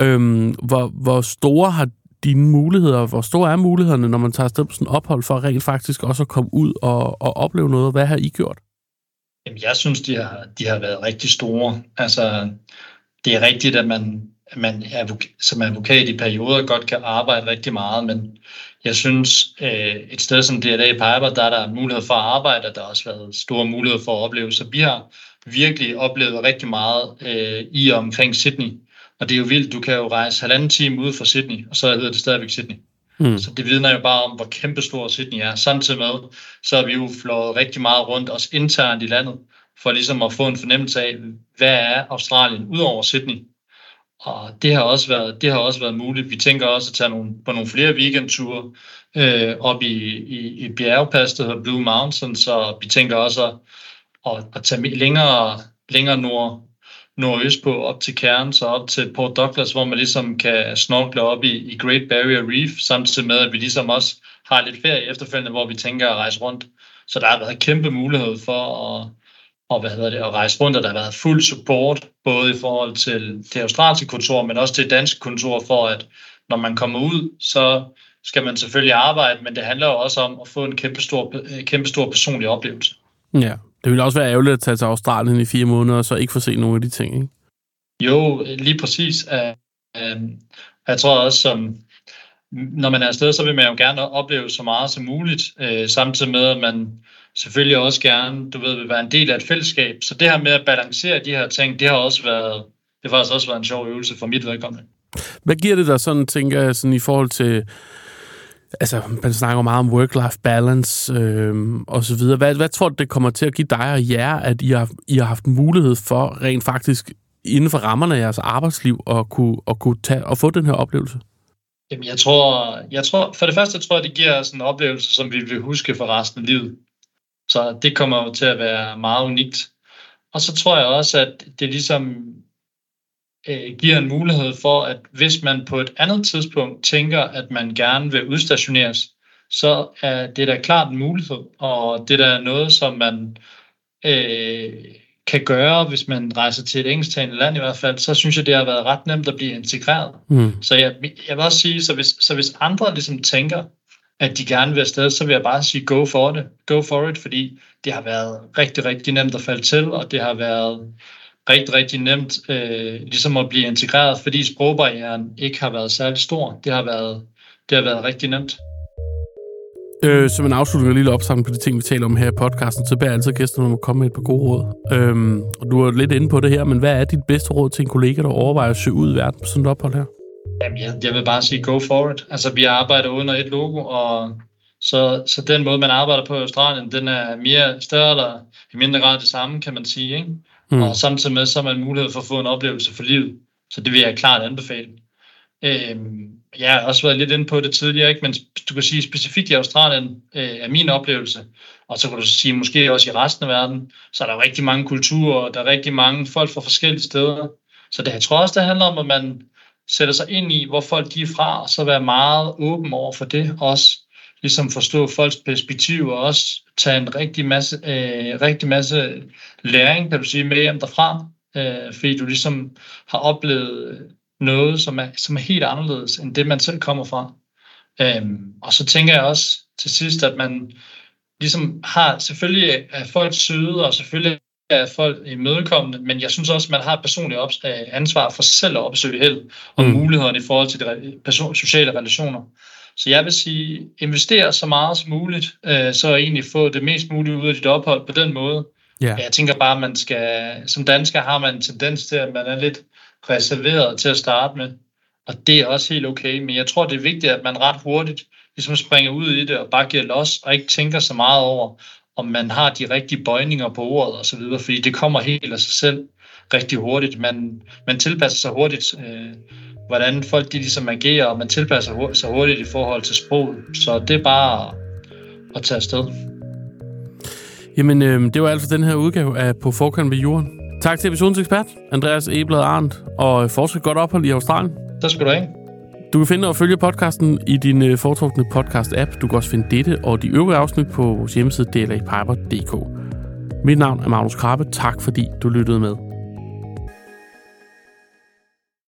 Øhm, 0.00 0.50
hvor, 0.50 0.86
hvor 0.86 1.20
store 1.20 1.70
har 1.70 1.88
dine 2.24 2.50
muligheder, 2.50 3.06
hvor 3.06 3.20
store 3.20 3.52
er 3.52 3.56
mulighederne, 3.56 4.08
når 4.08 4.18
man 4.18 4.32
tager 4.32 4.44
afsted 4.44 4.64
på 4.64 4.72
sådan 4.72 4.86
en 4.86 4.94
ophold, 4.96 5.22
for 5.22 5.44
rent 5.44 5.62
faktisk 5.62 6.02
også 6.02 6.22
at 6.22 6.28
komme 6.28 6.50
ud 6.54 6.72
og, 6.82 7.22
og 7.22 7.36
opleve 7.36 7.68
noget? 7.70 7.92
Hvad 7.92 8.06
har 8.06 8.16
I 8.16 8.28
gjort? 8.28 8.58
Jamen, 9.46 9.62
jeg 9.62 9.76
synes, 9.76 10.00
de 10.00 10.16
har, 10.16 10.46
de 10.58 10.66
har 10.66 10.78
været 10.78 11.02
rigtig 11.02 11.30
store. 11.30 11.82
Altså, 11.96 12.50
det 13.24 13.34
er 13.34 13.40
rigtigt, 13.40 13.76
at 13.76 13.86
man, 13.86 14.22
at 14.54 14.60
man 14.60 14.84
som 15.40 15.62
advokat 15.62 16.08
i 16.08 16.16
perioder 16.16 16.66
godt 16.66 16.86
kan 16.86 16.98
arbejde 17.04 17.46
rigtig 17.46 17.72
meget, 17.72 18.04
men 18.04 18.38
jeg 18.84 18.96
synes, 18.96 19.46
øh, 19.60 19.96
et 20.10 20.20
sted 20.20 20.42
som 20.42 20.60
DLA 20.60 20.92
Piper, 20.92 21.34
der 21.34 21.42
er 21.42 21.50
der 21.50 21.74
mulighed 21.74 22.04
for 22.04 22.14
at 22.14 22.20
arbejde, 22.20 22.68
og 22.68 22.74
der 22.74 22.80
har 22.80 22.88
også 22.88 23.04
været 23.04 23.34
store 23.34 23.66
muligheder 23.66 24.04
for 24.04 24.16
at 24.16 24.22
opleve. 24.22 24.52
Så 24.52 24.64
vi 24.72 24.80
har 24.80 25.06
virkelig 25.46 25.96
oplevet 25.96 26.44
rigtig 26.44 26.68
meget 26.68 27.14
øh, 27.20 27.64
i 27.72 27.90
og 27.90 27.98
omkring 27.98 28.36
Sydney. 28.36 28.72
Og 29.20 29.28
det 29.28 29.34
er 29.34 29.38
jo 29.38 29.44
vildt, 29.44 29.72
du 29.72 29.80
kan 29.80 29.94
jo 29.94 30.08
rejse 30.08 30.40
halvanden 30.40 30.68
time 30.68 31.02
ude 31.02 31.12
fra 31.12 31.24
Sydney, 31.24 31.68
og 31.70 31.76
så 31.76 31.94
hedder 31.94 32.10
det 32.10 32.20
stadigvæk 32.20 32.50
Sydney. 32.50 32.76
Mm. 33.18 33.38
Så 33.38 33.50
det 33.56 33.64
vidner 33.64 33.92
jo 33.92 34.00
bare 34.00 34.22
om, 34.22 34.30
hvor 34.30 34.44
kæmpestor 34.50 35.08
Sydney 35.08 35.38
er. 35.38 35.54
Samtidig 35.54 36.00
med, 36.00 36.34
så 36.62 36.76
har 36.76 36.84
vi 36.86 36.92
jo 36.92 37.08
flået 37.22 37.56
rigtig 37.56 37.82
meget 37.82 38.08
rundt, 38.08 38.28
også 38.28 38.48
internt 38.52 39.02
i 39.02 39.06
landet, 39.06 39.34
for 39.82 39.92
ligesom 39.92 40.22
at 40.22 40.32
få 40.32 40.46
en 40.46 40.56
fornemmelse 40.56 41.02
af, 41.02 41.14
hvad 41.56 41.74
er 41.74 42.04
Australien 42.10 42.66
udover 42.68 43.02
Sydney. 43.02 43.42
Og 44.24 44.62
det 44.62 44.74
har 44.74 44.82
også 44.82 45.08
været, 45.08 45.42
det 45.42 45.50
har 45.52 45.58
også 45.58 45.80
været 45.80 45.94
muligt. 45.94 46.30
Vi 46.30 46.36
tænker 46.36 46.66
også 46.66 46.90
at 46.90 46.94
tage 46.94 47.10
nogle, 47.10 47.30
på 47.44 47.52
nogle 47.52 47.66
flere 47.66 47.94
weekendture 47.94 48.72
øh, 49.16 49.56
op 49.60 49.82
i, 49.82 50.16
i, 50.16 50.64
i 50.64 50.72
bjergpas, 50.72 51.34
der 51.34 51.44
hedder 51.44 51.62
Blue 51.62 51.82
Mountain, 51.82 52.36
så 52.36 52.76
vi 52.80 52.88
tænker 52.88 53.16
også 53.16 53.46
at, 53.46 53.54
at, 54.26 54.44
at 54.54 54.62
tage 54.62 54.96
længere, 54.96 55.60
længere 55.88 56.16
nord, 56.16 56.62
nordøst 57.16 57.62
på, 57.62 57.82
op 57.82 58.00
til 58.00 58.14
Cairns 58.14 58.62
og 58.62 58.68
op 58.68 58.88
til 58.88 59.12
Port 59.12 59.36
Douglas, 59.36 59.72
hvor 59.72 59.84
man 59.84 59.98
ligesom 59.98 60.38
kan 60.38 60.76
snorkle 60.76 61.22
op 61.22 61.44
i, 61.44 61.72
i 61.72 61.78
Great 61.78 62.08
Barrier 62.08 62.42
Reef, 62.48 62.70
samtidig 62.80 63.28
med, 63.28 63.38
at 63.38 63.52
vi 63.52 63.58
ligesom 63.58 63.90
også 63.90 64.16
har 64.46 64.66
lidt 64.66 64.82
ferie 64.82 65.10
efterfølgende, 65.10 65.50
hvor 65.50 65.66
vi 65.66 65.74
tænker 65.74 66.08
at 66.08 66.16
rejse 66.16 66.40
rundt. 66.40 66.66
Så 67.06 67.20
der 67.20 67.26
har 67.26 67.38
været 67.38 67.60
kæmpe 67.60 67.90
mulighed 67.90 68.38
for 68.44 68.86
at, 68.86 69.08
og 69.74 69.80
hvad 69.80 69.90
hedder 69.90 70.10
det, 70.10 70.16
at 70.16 70.32
rejse 70.32 70.60
rundt, 70.60 70.76
og 70.76 70.82
der 70.82 70.88
har 70.88 70.98
været 70.98 71.14
fuld 71.14 71.42
support, 71.42 72.08
både 72.24 72.50
i 72.50 72.58
forhold 72.60 72.96
til 72.96 73.44
det 73.54 73.60
australske 73.60 74.06
kontor, 74.06 74.46
men 74.46 74.58
også 74.58 74.74
til 74.74 74.84
det 74.84 74.90
danske 74.90 75.20
kontor, 75.20 75.62
for 75.66 75.86
at 75.86 76.06
når 76.48 76.56
man 76.56 76.76
kommer 76.76 76.98
ud, 76.98 77.30
så 77.40 77.84
skal 78.24 78.44
man 78.44 78.56
selvfølgelig 78.56 78.94
arbejde, 78.94 79.38
men 79.42 79.56
det 79.56 79.64
handler 79.64 79.86
jo 79.86 79.92
også 79.92 80.20
om 80.20 80.40
at 80.40 80.48
få 80.48 80.64
en 80.64 80.76
kæmpe 80.76 81.02
stor, 81.02 81.34
kæmpe 81.66 81.88
stor 81.88 82.10
personlig 82.10 82.48
oplevelse. 82.48 82.94
Ja, 83.34 83.54
det 83.84 83.90
ville 83.90 84.04
også 84.04 84.18
være 84.18 84.30
ærgerligt 84.30 84.52
at 84.52 84.60
tage 84.60 84.76
til 84.76 84.84
Australien 84.84 85.40
i 85.40 85.44
fire 85.44 85.64
måneder, 85.64 85.98
og 85.98 86.04
så 86.04 86.14
ikke 86.14 86.32
få 86.32 86.40
se 86.40 86.56
nogle 86.56 86.74
af 86.74 86.82
de 86.82 86.88
ting, 86.88 87.14
ikke? 87.14 87.28
Jo, 88.02 88.46
lige 88.58 88.78
præcis. 88.78 89.26
Jeg 90.88 90.98
tror 90.98 91.18
også, 91.18 91.38
som 91.38 91.76
når 92.52 92.90
man 92.90 93.02
er 93.02 93.06
afsted, 93.06 93.32
så 93.32 93.44
vil 93.44 93.54
man 93.54 93.66
jo 93.66 93.74
gerne 93.76 94.10
opleve 94.10 94.50
så 94.50 94.62
meget 94.62 94.90
som 94.90 95.04
muligt, 95.04 95.42
øh, 95.60 95.88
samtidig 95.88 96.32
med, 96.32 96.44
at 96.44 96.58
man 96.58 96.92
selvfølgelig 97.38 97.78
også 97.78 98.00
gerne, 98.00 98.50
du 98.50 98.58
ved, 98.58 98.74
vil 98.74 98.88
være 98.88 99.00
en 99.00 99.10
del 99.10 99.30
af 99.30 99.36
et 99.36 99.42
fællesskab. 99.42 99.96
Så 100.02 100.14
det 100.14 100.30
her 100.30 100.38
med 100.38 100.52
at 100.52 100.62
balancere 100.66 101.20
de 101.24 101.30
her 101.30 101.48
ting, 101.48 101.80
det 101.80 101.88
har 101.88 101.96
også 101.96 102.22
været, 102.22 102.64
det 103.02 103.10
har 103.10 103.18
faktisk 103.18 103.34
også 103.34 103.46
været 103.46 103.58
en 103.58 103.64
sjov 103.64 103.88
øvelse 103.88 104.18
for 104.18 104.26
mit 104.26 104.46
vedkommende. 104.46 104.84
Hvad 105.42 105.56
giver 105.56 105.76
det 105.76 105.86
dig 105.86 106.00
sådan, 106.00 106.26
tænker 106.26 106.62
jeg, 106.62 106.76
sådan 106.76 106.92
i 106.92 106.98
forhold 106.98 107.30
til, 107.30 107.64
altså 108.80 109.02
man 109.22 109.32
snakker 109.32 109.62
meget 109.62 109.78
om 109.78 109.92
work-life 109.92 110.38
balance 110.42 111.12
øh, 111.12 111.74
og 111.88 112.04
så 112.04 112.16
videre. 112.16 112.36
Hvad, 112.36 112.54
hvad 112.54 112.68
tror 112.68 112.88
du, 112.88 112.94
det 112.98 113.08
kommer 113.08 113.30
til 113.30 113.46
at 113.46 113.54
give 113.54 113.66
dig 113.70 113.92
og 113.92 114.10
jer, 114.10 114.36
at 114.36 114.62
I 114.62 114.70
har, 114.70 114.90
I 115.08 115.18
har 115.18 115.24
haft 115.24 115.46
mulighed 115.46 115.96
for 115.96 116.42
rent 116.42 116.64
faktisk 116.64 117.12
inden 117.44 117.70
for 117.70 117.78
rammerne 117.78 118.16
af 118.16 118.20
jeres 118.20 118.38
arbejdsliv 118.38 119.00
at 119.06 119.28
kunne, 119.30 119.56
at 119.66 119.78
kunne 119.78 119.96
tage 120.02 120.26
og 120.26 120.38
få 120.38 120.50
den 120.50 120.66
her 120.66 120.72
oplevelse? 120.72 121.18
Jamen, 121.90 122.04
jeg 122.04 122.18
tror, 122.18 122.78
jeg 122.90 123.04
tror, 123.04 123.32
for 123.32 123.46
det 123.46 123.54
første 123.54 123.78
tror 123.78 123.96
jeg, 123.96 124.04
det 124.04 124.14
giver 124.14 124.40
os 124.40 124.50
en 124.50 124.60
oplevelse, 124.60 125.14
som 125.14 125.32
vi 125.32 125.38
vil 125.38 125.60
huske 125.60 125.94
for 125.94 126.06
resten 126.06 126.40
af 126.40 126.46
livet. 126.46 126.76
Så 127.48 127.78
det 127.82 127.96
kommer 127.96 128.24
jo 128.24 128.32
til 128.32 128.44
at 128.44 128.58
være 128.58 128.98
meget 128.98 129.24
unikt. 129.24 129.70
Og 130.34 130.40
så 130.40 130.54
tror 130.54 130.76
jeg 130.76 130.86
også, 130.86 131.20
at 131.20 131.44
det 131.60 131.68
ligesom 131.68 132.34
øh, 133.48 133.76
giver 133.78 133.98
en 133.98 134.08
mulighed 134.08 134.54
for, 134.62 134.82
at 134.82 134.98
hvis 135.12 135.42
man 135.42 135.64
på 135.64 135.80
et 135.80 135.92
andet 135.96 136.26
tidspunkt 136.26 136.84
tænker, 136.84 137.20
at 137.20 137.50
man 137.50 137.74
gerne 137.74 138.12
vil 138.12 138.28
udstationeres, 138.28 139.10
så 139.50 139.88
er 140.02 140.26
det 140.26 140.48
da 140.48 140.60
klart 140.60 140.92
en 140.92 140.98
mulighed, 140.98 141.38
og 141.58 142.08
det 142.08 142.20
er 142.20 142.36
da 142.36 142.40
noget, 142.40 142.72
som 142.72 142.98
man 142.98 143.36
øh, 144.04 144.72
kan 145.26 145.44
gøre, 145.44 145.84
hvis 145.84 146.08
man 146.08 146.36
rejser 146.36 146.64
til 146.64 146.80
et 146.80 146.92
engelsktalende 146.92 147.36
land 147.36 147.56
i 147.56 147.60
hvert 147.60 147.76
fald, 147.76 147.98
så 147.98 148.14
synes 148.14 148.36
jeg, 148.36 148.46
det 148.46 148.54
har 148.54 148.64
været 148.64 148.84
ret 148.84 149.06
nemt 149.06 149.28
at 149.28 149.36
blive 149.36 149.52
integreret. 149.52 150.14
Mm. 150.28 150.62
Så 150.62 150.74
jeg, 150.74 150.94
jeg 151.28 151.36
vil 151.36 151.44
også 151.44 151.58
sige, 151.58 151.82
så 151.82 151.94
hvis, 151.94 152.16
så 152.20 152.34
hvis 152.34 152.56
andre 152.60 152.94
ligesom 152.94 153.22
tænker, 153.22 153.64
at 154.20 154.38
de 154.38 154.44
gerne 154.44 154.72
vil 154.72 154.80
afsted, 154.80 155.10
så 155.10 155.24
vil 155.24 155.32
jeg 155.32 155.42
bare 155.42 155.62
sige 155.62 155.84
go 155.84 156.04
for 156.04 156.32
det. 156.32 156.44
Go 156.66 156.82
for 156.82 157.08
it, 157.08 157.18
fordi 157.18 157.58
det 157.84 157.92
har 157.92 158.02
været 158.02 158.40
rigtig, 158.58 158.84
rigtig 158.84 159.14
nemt 159.14 159.34
at 159.34 159.40
falde 159.40 159.62
til, 159.62 159.90
og 159.90 160.10
det 160.10 160.20
har 160.20 160.34
været 160.34 160.80
rigtig, 161.50 161.74
rigtig 161.74 162.00
nemt 162.00 162.38
øh, 162.48 163.00
ligesom 163.00 163.36
at 163.36 163.48
blive 163.48 163.66
integreret, 163.66 164.18
fordi 164.20 164.54
sprogbarrieren 164.54 165.30
ikke 165.38 165.60
har 165.60 165.70
været 165.70 165.92
særlig 165.92 166.18
stor. 166.18 166.60
Det 166.64 166.72
har 166.72 166.82
været, 166.82 167.22
det 167.68 167.76
har 167.76 167.84
været 167.84 168.04
rigtig 168.04 168.30
nemt. 168.30 168.56
Øh, 170.04 170.30
som 170.30 170.46
en 170.46 170.52
afslutning 170.52 170.90
og 170.90 170.94
lille 170.94 171.10
opsamling 171.10 171.46
på 171.46 171.52
de 171.52 171.58
ting, 171.58 171.76
vi 171.76 171.82
taler 171.82 172.06
om 172.06 172.16
her 172.16 172.28
i 172.28 172.36
podcasten, 172.36 172.86
så 172.86 172.96
beder 172.96 173.10
jeg 173.10 173.14
altid 173.14 173.32
gæsterne 173.32 173.66
om 173.66 173.72
at 173.72 173.80
komme 173.80 174.00
med 174.00 174.06
et 174.06 174.12
par 174.12 174.22
gode 174.22 174.42
råd. 174.42 174.64
Øhm, 174.92 175.42
og 175.60 175.70
du 175.70 175.82
er 175.82 175.90
lidt 175.90 176.12
inde 176.12 176.28
på 176.28 176.40
det 176.40 176.50
her, 176.50 176.64
men 176.64 176.78
hvad 176.78 176.92
er 177.00 177.04
dit 177.04 177.24
bedste 177.28 177.50
råd 177.50 177.70
til 177.70 177.82
en 177.82 177.88
kollega, 177.88 178.22
der 178.22 178.28
overvejer 178.28 178.70
at 178.70 178.76
søge 178.76 178.94
ud 178.94 179.12
i 179.14 179.16
verden 179.16 179.40
på 179.40 179.46
sådan 179.46 179.62
et 179.62 179.70
ophold 179.70 179.94
her? 179.94 180.04
Jamen, 180.62 180.78
jeg, 180.78 180.94
jeg 181.02 181.14
vil 181.14 181.24
bare 181.24 181.42
sige 181.42 181.62
go 181.62 181.78
for 181.78 182.10
it. 182.10 182.26
Altså, 182.30 182.52
vi 182.52 182.64
arbejder 182.64 183.08
under 183.08 183.34
et 183.34 183.46
logo, 183.46 183.84
og 183.84 184.40
så, 184.80 185.22
så 185.26 185.42
den 185.42 185.64
måde, 185.64 185.78
man 185.78 185.90
arbejder 185.90 186.24
på 186.24 186.36
i 186.36 186.40
Australien, 186.40 186.92
den 186.92 187.08
er 187.08 187.36
mere 187.36 187.80
større 187.80 188.10
eller 188.10 188.40
i 188.74 188.76
mindre 188.76 189.00
grad 189.00 189.18
det 189.18 189.28
samme, 189.28 189.60
kan 189.60 189.74
man 189.74 189.84
sige. 189.84 190.16
Ikke? 190.16 190.28
Mm. 190.70 190.82
Og 190.82 190.96
samtidig 190.96 191.34
med, 191.34 191.46
så 191.46 191.62
har 191.62 191.74
man 191.74 191.84
mulighed 191.84 192.12
for 192.12 192.20
at 192.20 192.26
få 192.26 192.40
en 192.40 192.46
oplevelse 192.46 192.94
for 192.94 193.02
livet. 193.02 193.38
Så 193.70 193.80
det 193.80 193.92
vil 193.92 194.00
jeg 194.00 194.16
klart 194.16 194.42
anbefale. 194.42 194.88
Øhm, 195.64 196.34
jeg 196.58 196.72
har 196.72 196.80
også 196.80 197.02
været 197.02 197.18
lidt 197.18 197.30
inde 197.30 197.44
på 197.44 197.60
det 197.60 197.74
tidligere, 197.74 198.08
ikke? 198.08 198.20
men 198.22 198.34
du 198.68 198.74
kan 198.74 198.82
sige 198.82 199.02
specifikt 199.02 199.50
i 199.50 199.54
Australien 199.54 200.22
øh, 200.34 200.56
er 200.60 200.68
min 200.68 200.88
oplevelse, 200.88 201.44
og 201.88 201.98
så 201.98 202.08
kan 202.08 202.18
du 202.18 202.26
sige 202.26 202.52
måske 202.52 202.92
også 202.92 203.10
i 203.10 203.14
resten 203.14 203.44
af 203.44 203.48
verden, 203.48 203.90
så 204.12 204.24
er 204.24 204.28
der 204.28 204.42
rigtig 204.42 204.64
mange 204.64 204.84
kulturer, 204.84 205.34
og 205.34 205.54
der 205.54 205.60
er 205.60 205.64
rigtig 205.64 205.92
mange 205.92 206.26
folk 206.26 206.50
fra 206.50 206.60
forskellige 206.60 207.02
steder. 207.02 207.48
Så 207.90 208.02
det, 208.02 208.12
jeg 208.12 208.22
tror 208.22 208.38
også, 208.38 208.60
det 208.60 208.68
handler 208.68 208.84
om, 208.84 208.98
at 208.98 209.06
man 209.06 209.42
sætter 209.90 210.14
sig 210.14 210.30
ind 210.30 210.52
i, 210.52 210.66
hvor 210.68 210.80
folk 210.80 211.14
de 211.14 211.22
er 211.22 211.26
fra, 211.36 211.62
og 211.62 211.70
så 211.70 211.84
være 211.84 212.02
meget 212.02 212.54
åben 212.58 212.92
over 212.92 213.12
for 213.12 213.24
det. 213.24 213.56
Også 213.60 213.88
ligesom 214.42 214.70
forstå 214.70 215.06
folks 215.06 215.36
perspektiv, 215.36 216.08
og 216.08 216.18
også 216.18 216.46
tage 216.76 216.96
en 216.96 217.14
rigtig 217.14 217.46
masse, 217.46 217.76
øh, 217.76 218.40
rigtig 218.40 218.68
masse 218.68 219.22
læring, 219.62 220.10
kan 220.10 220.18
du 220.18 220.24
sige, 220.24 220.44
med 220.44 220.56
hjem 220.56 220.80
derfra. 220.80 221.26
Øh, 221.56 221.94
fordi 221.94 222.16
du 222.16 222.26
ligesom 222.26 222.76
har 223.08 223.18
oplevet 223.18 224.10
noget, 224.40 224.80
som 224.80 224.98
er, 224.98 225.08
som 225.16 225.36
er 225.36 225.40
helt 225.40 225.64
anderledes, 225.64 226.18
end 226.18 226.34
det 226.34 226.46
man 226.46 226.60
selv 226.60 226.80
kommer 226.80 227.04
fra. 227.04 227.32
Øhm, 228.00 228.54
og 228.62 228.72
så 228.72 228.84
tænker 228.84 229.14
jeg 229.14 229.22
også 229.22 229.58
til 229.78 229.90
sidst, 229.90 230.22
at 230.22 230.36
man 230.36 230.72
ligesom 231.40 231.80
har, 231.84 232.18
selvfølgelig 232.18 232.88
er 232.90 233.04
folk 233.04 233.34
søde, 233.34 233.86
og 233.86 233.94
selvfølgelig 233.94 234.38
er 234.74 234.86
folk 234.96 235.16
imødekommende, 235.26 235.98
men 235.98 236.20
jeg 236.20 236.30
synes 236.30 236.50
også, 236.50 236.66
at 236.66 236.70
man 236.70 236.80
har 236.80 236.92
et 236.96 237.02
personligt 237.02 237.40
øh, 237.64 237.70
ansvar 237.92 238.30
for 238.30 238.42
selv 238.42 238.76
at 238.76 238.82
opsøge 238.82 239.18
held 239.18 239.40
og 239.76 239.84
mm. 239.84 239.90
mulighederne 239.90 240.38
i 240.38 240.42
forhold 240.46 240.68
til 240.68 240.80
de 240.80 241.14
person, 241.24 241.54
sociale 241.54 241.98
relationer. 241.98 242.40
Så 242.96 243.10
jeg 243.10 243.24
vil 243.24 243.32
sige, 243.32 243.88
investere 243.98 244.52
så 244.52 244.66
meget 244.66 244.96
som 244.96 245.10
muligt, 245.10 245.46
øh, 245.66 245.94
så 245.94 246.16
egentlig 246.16 246.44
få 246.52 246.68
det 246.68 246.82
mest 246.82 247.12
mulige 247.12 247.36
ud 247.36 247.48
af 247.48 247.54
dit 247.54 247.66
ophold 247.66 248.06
på 248.06 248.12
den 248.12 248.34
måde. 248.34 248.66
Yeah. 249.04 249.20
Jeg 249.22 249.32
tænker 249.32 249.54
bare, 249.54 249.74
at 249.74 249.80
man 249.80 249.96
skal, 249.96 250.54
som 250.66 250.84
dansker 250.84 251.20
har 251.20 251.38
man 251.38 251.54
en 251.54 251.60
tendens 251.60 252.06
til, 252.06 252.16
at 252.16 252.32
man 252.34 252.46
er 252.46 252.60
lidt 252.60 252.78
reserveret 253.30 253.98
til 253.98 254.08
at 254.08 254.16
starte 254.16 254.58
med. 254.58 254.72
Og 255.26 255.46
det 255.46 255.60
er 255.60 255.66
også 255.66 255.94
helt 255.94 256.06
okay, 256.06 256.38
men 256.38 256.56
jeg 256.56 256.66
tror, 256.66 256.86
det 256.86 256.96
er 256.96 257.02
vigtigt, 257.02 257.32
at 257.32 257.44
man 257.44 257.60
ret 257.60 257.80
hurtigt 257.84 258.22
ligesom 258.56 258.76
springer 258.76 259.10
ud 259.10 259.30
i 259.30 259.44
det 259.44 259.58
og 259.58 259.70
bare 259.70 259.86
giver 259.86 260.02
los, 260.02 260.38
og 260.42 260.54
ikke 260.54 260.66
tænker 260.66 260.98
så 260.98 261.14
meget 261.14 261.42
over, 261.42 261.80
om 262.16 262.26
man 262.26 262.50
har 262.50 262.70
de 262.70 262.90
rigtige 262.90 263.24
bøjninger 263.24 263.68
på 263.68 263.82
ordet 263.82 264.20
osv., 264.20 264.40
fordi 264.58 264.80
det 264.80 264.94
kommer 264.94 265.20
helt 265.20 265.52
af 265.52 265.58
sig 265.58 265.72
selv 265.72 266.04
rigtig 266.54 266.78
hurtigt. 266.78 267.20
Man, 267.20 267.60
man 267.86 267.98
tilpasser 267.98 268.38
sig 268.38 268.50
hurtigt, 268.50 268.94
øh, 268.98 269.30
hvordan 269.86 270.22
folk 270.22 270.52
de 270.52 270.56
ligesom 270.56 270.88
agerer, 270.88 271.26
og 271.26 271.38
man 271.38 271.48
tilpasser 271.48 272.10
sig 272.14 272.30
hurtigt 272.30 272.60
i 272.60 272.64
forhold 272.72 273.02
til 273.02 273.14
sproget. 273.14 273.56
Så 273.74 273.98
det 274.08 274.16
er 274.16 274.22
bare 274.22 274.74
at 275.56 275.62
tage 275.62 275.76
afsted. 275.76 276.04
Jamen, 277.76 278.02
øh, 278.02 278.34
det 278.34 278.42
var 278.42 278.48
altså 278.48 278.76
den 278.76 278.84
her 278.84 278.94
udgave 278.94 279.38
af 279.38 279.56
På 279.56 279.70
Forkant 279.70 280.08
med 280.08 280.16
Jorden. 280.16 280.60
Tak 280.82 280.98
til 280.98 281.08
episodens 281.08 281.38
ekspert, 281.38 281.66
Andreas 281.92 282.28
Eblad 282.28 282.60
Arndt, 282.60 282.94
og 283.18 283.50
fortsat 283.50 283.82
godt 283.82 283.98
ophold 283.98 284.24
i 284.24 284.30
Australien. 284.30 284.72
Tak 285.02 285.10
skal 285.10 285.26
du 285.26 285.30
have. 285.30 285.63
Du 286.14 286.18
kan 286.18 286.26
finde 286.26 286.48
og 286.48 286.56
følge 286.56 286.76
podcasten 286.76 287.38
i 287.46 287.56
din 287.56 287.82
øh, 287.82 287.98
foretrukne 287.98 288.44
podcast-app. 288.54 289.18
Du 289.20 289.26
kan 289.26 289.36
også 289.36 289.50
finde 289.50 289.66
dette 289.70 289.98
og 290.04 290.22
de 290.22 290.28
øvrige 290.28 290.56
afsnit 290.56 290.88
på 290.88 291.02
vores 291.02 291.34
hjemmeside 291.34 291.68
dlapiper.dk. 291.72 292.74
Mit 293.64 293.78
navn 293.78 294.00
er 294.00 294.08
Magnus 294.08 294.34
Krabbe. 294.34 294.64
Tak 294.64 295.00
fordi 295.00 295.28
du 295.42 295.48
lyttede 295.48 295.80
med. 295.80 296.13